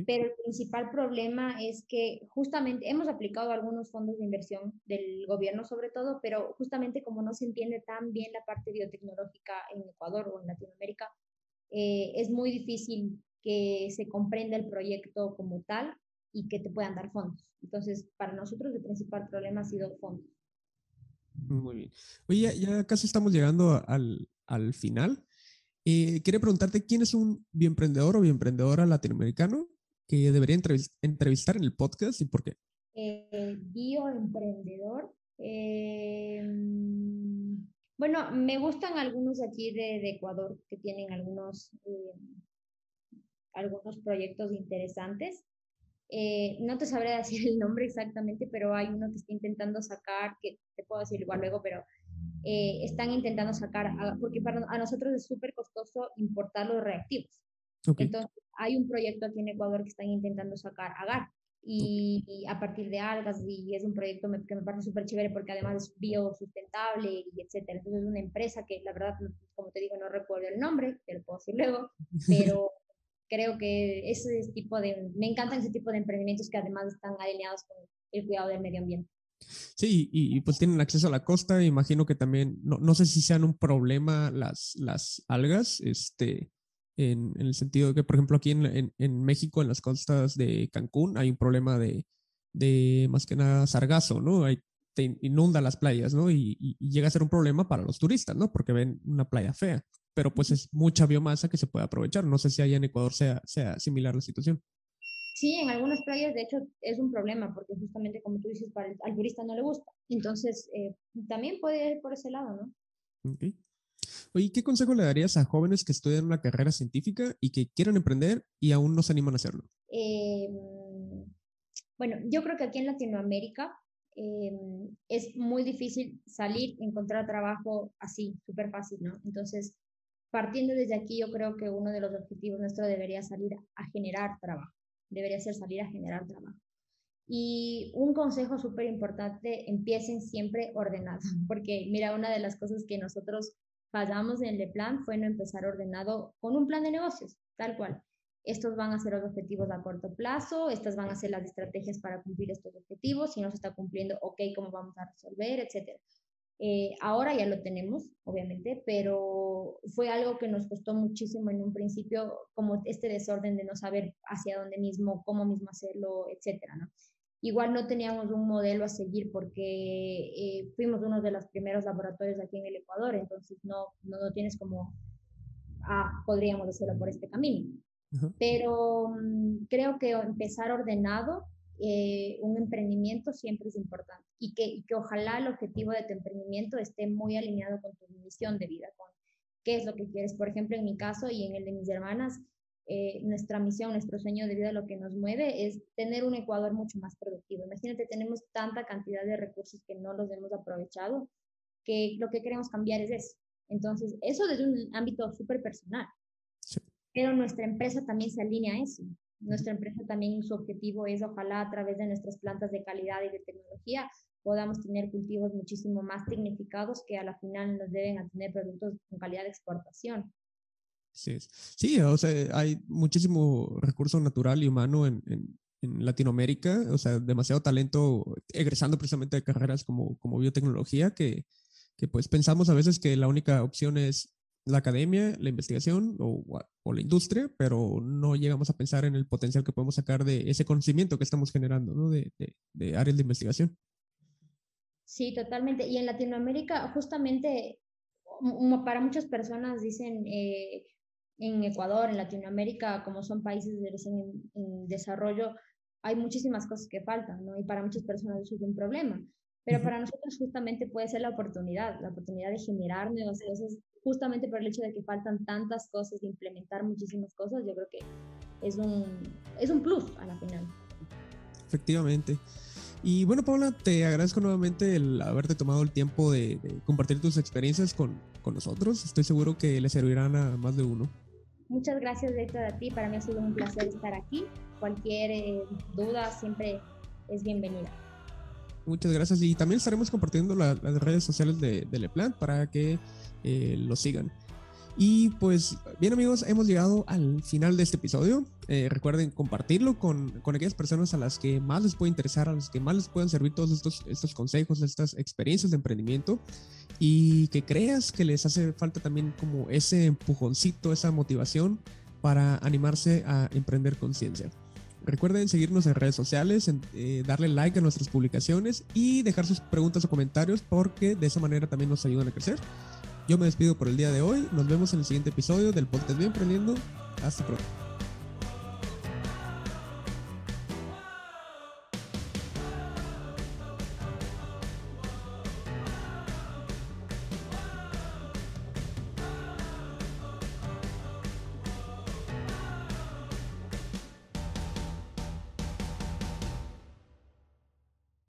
Pero 0.05 0.25
el 0.25 0.31
principal 0.43 0.89
problema 0.89 1.63
es 1.63 1.85
que 1.87 2.27
justamente 2.29 2.89
hemos 2.89 3.07
aplicado 3.07 3.51
algunos 3.51 3.91
fondos 3.91 4.17
de 4.17 4.25
inversión 4.25 4.81
del 4.85 5.25
gobierno 5.27 5.63
sobre 5.65 5.89
todo, 5.89 6.19
pero 6.21 6.53
justamente 6.57 7.03
como 7.03 7.21
no 7.21 7.33
se 7.33 7.45
entiende 7.45 7.83
tan 7.85 8.11
bien 8.11 8.31
la 8.33 8.43
parte 8.43 8.71
biotecnológica 8.71 9.53
en 9.73 9.87
Ecuador 9.87 10.31
o 10.33 10.41
en 10.41 10.47
Latinoamérica, 10.47 11.11
eh, 11.69 12.13
es 12.15 12.29
muy 12.31 12.51
difícil 12.51 13.21
que 13.43 13.89
se 13.91 14.07
comprenda 14.07 14.57
el 14.57 14.67
proyecto 14.67 15.35
como 15.35 15.61
tal 15.61 15.95
y 16.33 16.47
que 16.47 16.59
te 16.59 16.71
puedan 16.71 16.95
dar 16.95 17.11
fondos. 17.11 17.45
Entonces, 17.61 18.07
para 18.17 18.33
nosotros 18.33 18.73
el 18.73 18.81
principal 18.81 19.27
problema 19.29 19.61
ha 19.61 19.65
sido 19.65 19.95
fondos. 19.97 20.25
Muy 21.47 21.75
bien. 21.75 21.91
Oye, 22.27 22.59
ya, 22.59 22.83
casi 22.85 23.05
estamos 23.05 23.31
llegando 23.31 23.81
al, 23.87 24.27
al 24.47 24.73
final. 24.73 25.23
Eh, 25.89 26.21
quería 26.21 26.41
preguntarte, 26.41 26.85
¿quién 26.85 27.01
es 27.01 27.13
un 27.13 27.45
bioemprendedor 27.53 28.17
o 28.17 28.19
bioemprendedora 28.19 28.85
latinoamericano 28.85 29.69
que 30.05 30.33
debería 30.33 30.57
entrevistar 31.01 31.55
en 31.55 31.63
el 31.63 31.73
podcast 31.73 32.19
y 32.19 32.25
por 32.25 32.43
qué? 32.43 32.57
Eh, 32.93 33.55
bioemprendedor. 33.57 35.15
Eh, 35.37 36.43
bueno, 37.97 38.31
me 38.33 38.57
gustan 38.57 38.97
algunos 38.97 39.41
aquí 39.41 39.71
de, 39.71 40.09
Ecuador 40.09 40.59
que 40.69 40.75
tienen 40.75 41.13
algunos, 41.13 41.71
algunos 43.53 43.97
proyectos 43.99 44.51
interesantes. 44.51 45.45
no 46.59 46.77
te 46.77 46.85
sabré 46.85 47.11
decir 47.15 47.47
el 47.47 47.59
nombre 47.59 47.85
exactamente, 47.85 48.49
pero 48.51 48.75
hay 48.75 48.87
uno 48.87 49.07
que 49.09 49.19
está 49.19 49.31
intentando 49.31 49.81
sacar, 49.81 50.35
que 50.41 50.59
te 50.75 50.83
puedo 50.83 50.99
decir 50.99 51.21
igual 51.21 51.39
luego, 51.39 51.61
pero 51.63 51.85
eh, 52.49 52.85
están 52.85 53.11
intentando 53.11 53.53
sacar, 53.53 53.91
porque 54.21 54.39
para 54.39 54.65
a 54.69 54.77
nosotros 54.77 55.13
es 55.13 55.25
súper 55.25 55.53
costoso 55.53 56.11
importar 56.15 56.65
los 56.67 56.81
reactivos. 56.81 57.41
Entonces, 57.97 58.31
hay 58.57 58.77
un 58.77 58.87
proyecto 58.87 59.25
aquí 59.25 59.41
en 59.41 59.49
Ecuador 59.49 59.83
que 59.83 59.89
están 59.89 60.07
intentando 60.07 60.55
sacar 60.55 60.93
agar 60.97 61.27
y, 61.61 62.45
a 62.47 62.57
partir 62.57 62.89
de 62.89 62.99
algas 62.99 63.43
y 63.45 63.75
es 63.75 63.83
un 63.83 63.93
proyecto 63.93 64.29
que 64.47 64.55
me 64.55 64.61
parece 64.61 64.83
súper 64.83 65.03
chévere 65.03 65.29
porque 65.31 65.51
además 65.51 65.75
es 65.83 65.99
biosustentable 65.99 67.25
y 67.33 67.41
etcétera. 67.41 67.79
Entonces, 67.79 68.03
es 68.03 68.07
una 68.07 68.19
empresa 68.19 68.65
que 68.65 68.81
la 68.85 68.93
verdad, 68.93 69.15
como 69.53 69.69
te 69.71 69.81
digo, 69.81 69.97
no 69.97 70.07
recuerdo 70.07 70.47
el 70.47 70.57
nombre, 70.57 70.99
te 71.05 71.15
lo 71.15 71.23
puedo 71.23 71.39
decir 71.39 71.55
luego, 71.57 71.91
pero 72.27 72.71
creo 73.29 73.57
que 73.57 74.09
ese 74.09 74.39
tipo 74.53 74.79
de, 74.79 75.11
me 75.17 75.27
encantan 75.27 75.59
ese 75.59 75.71
tipo 75.71 75.91
de 75.91 75.97
emprendimientos 75.97 76.49
que 76.49 76.59
además 76.59 76.93
están 76.93 77.15
alineados 77.19 77.65
con 77.65 77.75
el 78.13 78.25
cuidado 78.25 78.47
del 78.47 78.61
medio 78.61 78.79
ambiente. 78.79 79.16
Sí, 79.39 80.09
y, 80.11 80.41
pues 80.41 80.57
tienen 80.57 80.81
acceso 80.81 81.07
a 81.07 81.11
la 81.11 81.23
costa, 81.23 81.63
imagino 81.63 82.05
que 82.05 82.15
también, 82.15 82.59
no, 82.63 82.77
no 82.79 82.95
sé 82.95 83.05
si 83.05 83.21
sean 83.21 83.43
un 83.43 83.57
problema 83.57 84.31
las, 84.31 84.73
las 84.77 85.23
algas, 85.27 85.79
este, 85.81 86.51
en, 86.97 87.33
en 87.39 87.47
el 87.47 87.53
sentido 87.53 87.89
de 87.89 87.93
que, 87.93 88.03
por 88.03 88.15
ejemplo, 88.15 88.37
aquí 88.37 88.51
en, 88.51 88.93
en, 88.97 89.23
México, 89.23 89.61
en 89.61 89.67
las 89.67 89.81
costas 89.81 90.35
de 90.35 90.69
Cancún, 90.73 91.17
hay 91.17 91.29
un 91.29 91.37
problema 91.37 91.77
de, 91.77 92.05
de 92.53 93.07
más 93.09 93.25
que 93.25 93.35
nada 93.35 93.67
sargazo, 93.67 94.19
¿no? 94.19 94.43
Hay, 94.43 94.59
te 94.95 95.17
inunda 95.21 95.61
las 95.61 95.77
playas, 95.77 96.13
¿no? 96.15 96.31
Y, 96.31 96.57
y, 96.59 96.89
llega 96.89 97.07
a 97.07 97.11
ser 97.11 97.21
un 97.21 97.29
problema 97.29 97.67
para 97.67 97.83
los 97.83 97.99
turistas, 97.99 98.35
¿no? 98.35 98.51
Porque 98.51 98.73
ven 98.73 98.99
una 99.05 99.29
playa 99.29 99.53
fea, 99.53 99.83
pero 100.15 100.33
pues 100.33 100.49
es 100.49 100.69
mucha 100.71 101.05
biomasa 101.05 101.49
que 101.49 101.57
se 101.57 101.67
puede 101.67 101.85
aprovechar. 101.85 102.23
No 102.23 102.39
sé 102.39 102.49
si 102.49 102.63
allá 102.63 102.77
en 102.77 102.85
Ecuador 102.85 103.13
sea, 103.13 103.41
sea 103.45 103.79
similar 103.79 104.15
la 104.15 104.21
situación. 104.21 104.61
Sí, 105.37 105.53
en 105.53 105.69
algunas 105.69 106.01
playas 106.01 106.33
de 106.33 106.41
hecho 106.41 106.57
es 106.81 106.97
un 106.97 107.11
problema 107.11 107.53
porque 107.53 107.75
justamente 107.75 108.23
como 108.23 108.41
tú 108.41 108.47
dices, 108.47 108.71
para 108.73 108.89
el, 108.89 108.97
al 109.03 109.15
turista 109.15 109.43
no 109.43 109.53
le 109.53 109.61
gusta. 109.61 109.85
Entonces, 110.09 110.67
eh, 110.73 110.95
también 111.27 111.59
puede 111.61 111.91
ir 111.91 112.01
por 112.01 112.11
ese 112.11 112.31
lado, 112.31 112.55
¿no? 112.55 113.33
Okay. 113.33 113.55
Oye, 114.33 114.51
¿qué 114.51 114.63
consejo 114.63 114.95
le 114.95 115.03
darías 115.03 115.37
a 115.37 115.45
jóvenes 115.45 115.85
que 115.85 115.91
estudian 115.91 116.25
una 116.25 116.41
carrera 116.41 116.71
científica 116.71 117.35
y 117.39 117.51
que 117.51 117.69
quieren 117.69 117.97
emprender 117.97 118.47
y 118.59 118.71
aún 118.71 118.95
no 118.95 119.03
se 119.03 119.13
animan 119.13 119.35
a 119.35 119.35
hacerlo? 119.35 119.69
Eh, 119.91 120.49
bueno, 121.99 122.17
yo 122.31 122.41
creo 122.41 122.57
que 122.57 122.63
aquí 122.63 122.79
en 122.79 122.87
Latinoamérica 122.87 123.77
eh, 124.15 124.57
es 125.07 125.35
muy 125.35 125.63
difícil 125.63 126.19
salir, 126.25 126.77
encontrar 126.79 127.27
trabajo 127.27 127.93
así, 127.99 128.33
súper 128.43 128.71
fácil, 128.71 128.97
¿no? 129.01 129.13
Entonces, 129.23 129.75
partiendo 130.31 130.73
desde 130.73 130.95
aquí, 130.95 131.19
yo 131.19 131.31
creo 131.31 131.55
que 131.57 131.69
uno 131.69 131.91
de 131.91 132.01
los 132.01 132.15
objetivos 132.15 132.59
nuestros 132.59 132.87
debería 132.87 133.21
salir 133.21 133.51
a 133.75 133.87
generar 133.91 134.39
trabajo, 134.41 134.73
debería 135.09 135.39
ser 135.39 135.53
salir 135.53 135.81
a 135.81 135.89
generar 135.89 136.25
trabajo. 136.25 136.57
Y 137.27 137.91
un 137.93 138.13
consejo 138.13 138.57
súper 138.57 138.85
importante, 138.85 139.69
empiecen 139.69 140.21
siempre 140.21 140.71
ordenados, 140.75 141.25
porque 141.47 141.87
mira, 141.89 142.15
una 142.15 142.31
de 142.31 142.39
las 142.39 142.57
cosas 142.57 142.85
que 142.87 142.97
nosotros 142.97 143.57
fallamos 143.91 144.41
en 144.41 144.61
el 144.61 144.71
plan 144.71 145.03
fue 145.03 145.17
no 145.17 145.25
empezar 145.25 145.65
ordenado 145.65 146.35
con 146.39 146.55
un 146.55 146.67
plan 146.67 146.83
de 146.83 146.91
negocios, 146.91 147.37
tal 147.57 147.75
cual. 147.75 148.01
Estos 148.43 148.77
van 148.77 148.93
a 148.93 148.99
ser 148.99 149.13
los 149.13 149.25
objetivos 149.25 149.69
a 149.71 149.81
corto 149.81 150.15
plazo, 150.15 150.69
estas 150.69 150.95
van 150.95 151.09
a 151.09 151.15
ser 151.15 151.31
las 151.31 151.43
estrategias 151.43 151.99
para 151.99 152.21
cumplir 152.21 152.49
estos 152.49 152.73
objetivos, 152.75 153.33
si 153.33 153.41
no 153.41 153.49
se 153.49 153.55
está 153.55 153.73
cumpliendo, 153.73 154.17
ok, 154.21 154.39
¿cómo 154.55 154.71
vamos 154.71 154.97
a 154.97 155.05
resolver, 155.05 155.59
etcétera? 155.59 155.99
Eh, 156.59 156.95
ahora 157.01 157.37
ya 157.37 157.45
lo 157.45 157.61
tenemos, 157.61 158.09
obviamente, 158.23 158.81
pero 158.85 159.79
fue 159.93 160.09
algo 160.09 160.39
que 160.39 160.47
nos 160.47 160.67
costó 160.67 160.95
muchísimo 160.95 161.51
en 161.51 161.61
un 161.61 161.71
principio, 161.71 162.33
como 162.55 162.81
este 162.85 163.09
desorden 163.09 163.57
de 163.57 163.63
no 163.63 163.75
saber 163.75 164.15
hacia 164.23 164.59
dónde 164.59 164.79
mismo, 164.79 165.23
cómo 165.23 165.45
mismo 165.45 165.69
hacerlo, 165.69 166.25
etcétera, 166.29 166.75
¿no? 166.77 166.87
Igual 167.41 167.73
no 167.73 167.85
teníamos 167.85 168.31
un 168.31 168.47
modelo 168.47 168.85
a 168.85 168.89
seguir 168.89 169.31
porque 169.31 169.61
eh, 169.61 170.71
fuimos 170.75 171.03
uno 171.03 171.21
de 171.21 171.29
los 171.29 171.45
primeros 171.47 171.85
laboratorios 171.85 172.39
aquí 172.39 172.57
en 172.57 172.65
el 172.65 172.77
Ecuador, 172.77 173.13
entonces 173.13 173.59
no, 173.63 173.93
no, 174.01 174.17
tienes 174.33 174.57
como, 174.57 174.91
ah, 175.83 176.23
podríamos 176.25 176.67
hacerlo 176.67 176.97
por 176.97 177.09
este 177.09 177.29
camino. 177.29 177.71
Pero 178.39 179.09
mm, 179.09 179.65
creo 179.69 179.99
que 179.99 180.11
empezar 180.11 180.71
ordenado, 180.71 181.45
eh, 181.79 182.37
un 182.41 182.57
emprendimiento 182.57 183.33
siempre 183.33 183.69
es 183.69 183.75
importante 183.75 184.25
y 184.39 184.53
que, 184.53 184.65
y 184.65 184.83
que 184.83 184.95
ojalá 184.95 185.37
el 185.37 185.47
objetivo 185.47 185.91
de 185.91 186.03
tu 186.03 186.13
emprendimiento 186.13 186.77
esté 186.77 187.07
muy 187.07 187.37
alineado 187.37 187.79
con 187.81 187.95
tu 187.95 188.07
misión 188.23 188.57
de 188.57 188.67
vida, 188.67 188.87
con 188.95 189.07
qué 189.63 189.75
es 189.75 189.85
lo 189.85 189.93
que 189.93 190.07
quieres. 190.07 190.33
Por 190.33 190.49
ejemplo, 190.49 190.75
en 190.75 190.83
mi 190.83 190.97
caso 190.97 191.29
y 191.29 191.45
en 191.45 191.55
el 191.55 191.65
de 191.65 191.71
mis 191.73 191.89
hermanas, 191.89 192.39
eh, 192.89 193.19
nuestra 193.23 193.59
misión, 193.59 193.91
nuestro 193.91 194.17
sueño 194.17 194.47
de 194.47 194.55
vida, 194.55 194.71
lo 194.71 194.85
que 194.85 194.95
nos 194.95 195.13
mueve 195.13 195.65
es 195.67 195.81
tener 195.95 196.23
un 196.23 196.35
Ecuador 196.35 196.73
mucho 196.73 196.97
más 196.99 197.17
productivo. 197.17 197.65
Imagínate, 197.65 198.07
tenemos 198.09 198.43
tanta 198.53 198.85
cantidad 198.85 199.25
de 199.25 199.35
recursos 199.35 199.81
que 199.85 199.95
no 199.95 200.13
los 200.13 200.31
hemos 200.31 200.53
aprovechado, 200.53 201.27
que 201.83 202.15
lo 202.17 202.29
que 202.29 202.41
queremos 202.41 202.69
cambiar 202.69 203.01
es 203.01 203.11
eso. 203.11 203.35
Entonces, 203.67 204.15
eso 204.21 204.47
desde 204.47 204.67
un 204.67 204.95
ámbito 204.95 205.29
súper 205.33 205.61
personal. 205.61 206.07
Pero 207.13 207.33
nuestra 207.33 207.65
empresa 207.65 208.05
también 208.05 208.31
se 208.31 208.41
alinea 208.41 208.75
a 208.75 208.83
eso. 208.83 209.03
Nuestra 209.39 209.73
empresa 209.73 210.01
también 210.07 210.43
su 210.43 210.53
objetivo 210.53 211.05
es, 211.07 211.21
ojalá 211.21 211.61
a 211.61 211.69
través 211.69 211.97
de 211.97 212.07
nuestras 212.07 212.37
plantas 212.37 212.71
de 212.71 212.83
calidad 212.83 213.21
y 213.23 213.29
de 213.29 213.39
tecnología, 213.39 214.09
podamos 214.43 214.81
tener 214.81 215.11
cultivos 215.11 215.53
muchísimo 215.53 216.01
más 216.01 216.25
tecnificados 216.25 217.03
que 217.05 217.17
a 217.17 217.23
la 217.23 217.37
final 217.39 217.77
nos 217.77 217.91
deben 217.91 218.19
a 218.19 218.27
tener 218.29 218.53
productos 218.53 218.93
con 219.09 219.19
calidad 219.19 219.43
de 219.43 219.49
exportación. 219.49 220.31
Sí, 221.11 221.37
sí, 221.39 221.99
o 221.99 222.17
sea, 222.17 222.57
hay 222.57 222.79
muchísimo 222.87 223.79
recurso 223.81 224.19
natural 224.19 224.63
y 224.63 224.67
humano 224.67 225.07
en, 225.07 225.21
en, 225.27 225.57
Latinoamérica, 225.79 226.85
o 226.89 226.97
sea, 226.97 227.19
demasiado 227.19 227.61
talento 227.61 228.25
egresando 228.51 228.97
precisamente 228.97 229.37
de 229.37 229.43
carreras 229.43 229.83
como, 229.83 230.17
como 230.17 230.39
biotecnología, 230.39 231.11
que, 231.13 231.45
que 231.97 232.07
pues 232.07 232.27
pensamos 232.27 232.69
a 232.69 232.73
veces 232.73 232.99
que 232.99 233.15
la 233.15 233.27
única 233.27 233.63
opción 233.63 233.97
es 233.97 234.36
la 234.67 234.79
academia, 234.79 235.33
la 235.39 235.49
investigación 235.49 236.15
o, 236.19 236.43
o, 236.83 236.93
la 236.93 237.01
industria, 237.01 237.49
pero 237.57 238.01
no 238.01 238.35
llegamos 238.35 238.69
a 238.69 238.77
pensar 238.77 239.05
en 239.05 239.15
el 239.15 239.25
potencial 239.25 239.63
que 239.63 239.71
podemos 239.71 239.95
sacar 239.95 240.23
de 240.23 240.49
ese 240.49 240.65
conocimiento 240.65 241.17
que 241.17 241.23
estamos 241.23 241.51
generando, 241.51 241.93
¿no? 241.93 242.09
De, 242.09 242.31
de, 242.73 242.97
áreas 242.97 243.17
de 243.17 243.23
investigación. 243.23 243.77
Sí, 245.05 245.33
totalmente. 245.33 245.87
Y 245.87 245.97
en 245.97 246.05
Latinoamérica, 246.05 246.91
justamente, 246.93 247.79
para 248.83 248.99
muchas 248.99 249.25
personas 249.25 249.81
dicen, 249.81 250.25
eh, 250.27 250.85
en 251.39 251.63
Ecuador, 251.63 252.09
en 252.09 252.17
Latinoamérica, 252.17 253.03
como 253.03 253.23
son 253.23 253.41
países 253.43 253.73
en, 254.05 254.87
desarrollo, 254.87 255.55
hay 256.01 256.15
muchísimas 256.15 256.67
cosas 256.67 256.87
que 256.89 257.01
faltan, 257.01 257.45
¿no? 257.45 257.59
Y 257.59 257.63
para 257.63 257.83
muchas 257.83 258.03
personas 258.03 258.41
eso 258.41 258.55
es 258.55 258.61
un 258.61 258.75
problema. 258.75 259.23
Pero 259.67 259.83
para 259.83 259.99
nosotros 259.99 260.37
justamente 260.39 260.87
puede 260.87 261.09
ser 261.09 261.19
la 261.19 261.29
oportunidad, 261.29 261.99
la 261.99 262.07
oportunidad 262.07 262.51
de 262.51 262.57
generar 262.57 263.11
nuevas 263.11 263.41
cosas, 263.45 263.77
justamente 264.01 264.47
por 264.47 264.61
el 264.61 264.67
hecho 264.67 264.81
de 264.81 264.93
que 264.93 265.03
faltan 265.03 265.43
tantas 265.43 265.89
cosas, 265.91 266.21
de 266.21 266.27
implementar 266.27 266.85
muchísimas 266.85 267.33
cosas, 267.33 267.65
yo 267.67 267.73
creo 267.73 267.87
que 267.91 267.99
es 268.65 268.77
un, 268.77 269.03
es 269.59 269.69
un 269.69 269.83
plus 269.83 270.05
a 270.19 270.25
la 270.25 270.39
final. 270.39 270.65
Efectivamente. 271.67 272.37
Y 273.03 273.25
bueno, 273.25 273.43
Paula, 273.43 273.73
te 273.73 274.05
agradezco 274.05 274.39
nuevamente 274.39 274.95
el 274.95 275.21
haberte 275.21 275.53
tomado 275.53 275.81
el 275.83 275.91
tiempo 275.91 276.31
de, 276.31 276.59
de 276.63 276.79
compartir 276.85 277.19
tus 277.19 277.37
experiencias 277.37 277.93
con, 277.93 278.17
con, 278.41 278.53
nosotros. 278.53 279.03
Estoy 279.03 279.25
seguro 279.25 279.57
que 279.57 279.81
le 279.81 279.89
servirán 279.89 280.33
a 280.37 280.55
más 280.55 280.77
de 280.77 280.83
uno. 280.83 281.09
Muchas 281.67 281.99
gracias, 281.99 282.31
Héctor, 282.37 282.63
a 282.63 282.79
ti. 282.79 282.89
Para 282.89 283.09
mí 283.09 283.17
ha 283.17 283.21
sido 283.21 283.41
un 283.41 283.53
placer 283.53 283.83
estar 283.89 284.13
aquí. 284.13 284.45
Cualquier 284.79 285.31
eh, 285.31 285.63
duda 285.93 286.31
siempre 286.31 286.79
es 287.27 287.43
bienvenida. 287.43 287.91
Muchas 288.87 289.11
gracias. 289.11 289.41
Y 289.41 289.53
también 289.53 289.77
estaremos 289.77 290.09
compartiendo 290.09 290.55
las 290.55 290.81
redes 290.81 291.23
sociales 291.23 291.59
de, 291.59 291.85
de 291.91 291.99
Leplant 291.99 292.35
para 292.37 292.71
que 292.71 292.97
eh, 293.43 293.75
lo 293.77 293.95
sigan. 293.97 294.31
Y 294.99 295.29
pues 295.31 295.77
bien 295.99 296.13
amigos, 296.13 296.43
hemos 296.47 296.65
llegado 296.65 297.03
al 297.07 297.43
final 297.43 297.77
de 297.77 297.83
este 297.83 297.97
episodio. 297.97 298.45
Eh, 298.67 298.87
recuerden 298.89 299.29
compartirlo 299.29 299.99
con, 299.99 300.31
con, 300.41 300.55
aquellas 300.55 300.73
personas 300.73 301.13
a 301.13 301.17
las 301.17 301.37
que 301.37 301.59
más 301.59 301.83
les 301.83 301.95
puede 301.95 302.09
interesar, 302.09 302.49
a 302.49 302.53
las 302.53 302.69
que 302.69 302.79
más 302.79 302.95
les 302.95 303.09
puedan 303.09 303.29
servir 303.29 303.53
todos 303.53 303.71
estos, 303.71 304.03
estos 304.07 304.33
consejos, 304.33 304.81
estas 304.81 305.13
experiencias 305.13 305.69
de 305.69 305.75
emprendimiento 305.75 306.39
y 306.97 307.49
que 307.49 307.63
creas 307.63 308.11
que 308.11 308.25
les 308.25 308.45
hace 308.45 308.73
falta 308.73 308.99
también 308.99 309.33
como 309.39 309.69
ese 309.69 310.05
empujoncito, 310.05 310.91
esa 310.91 311.11
motivación 311.11 311.79
para 312.21 312.57
animarse 312.57 313.23
a 313.27 313.49
emprender 313.53 313.97
conciencia. 313.97 314.49
Recuerden 315.07 315.47
seguirnos 315.47 315.85
en 315.85 315.95
redes 315.95 316.15
sociales, 316.15 316.69
eh, 316.93 317.23
darle 317.25 317.47
like 317.47 317.79
a 317.79 317.81
nuestras 317.81 318.09
publicaciones 318.09 318.83
y 318.93 319.23
dejar 319.23 319.45
sus 319.45 319.61
preguntas 319.61 320.03
o 320.03 320.09
comentarios 320.09 320.61
porque 320.61 321.15
de 321.15 321.27
esa 321.27 321.39
manera 321.39 321.65
también 321.67 321.89
nos 321.89 322.05
ayudan 322.05 322.27
a 322.27 322.31
crecer. 322.31 322.59
Yo 323.29 323.37
me 323.37 323.45
despido 323.45 323.77
por 323.77 323.87
el 323.87 323.95
día 323.95 324.11
de 324.11 324.21
hoy. 324.21 324.47
Nos 324.51 324.67
vemos 324.67 324.91
en 324.91 324.99
el 324.99 325.05
siguiente 325.05 325.29
episodio 325.29 325.71
del 325.71 325.87
podcast 325.87 326.17
Bien 326.17 326.27
Emprendiendo. 326.27 326.75
Hasta 327.23 327.45
pronto. 327.45 327.63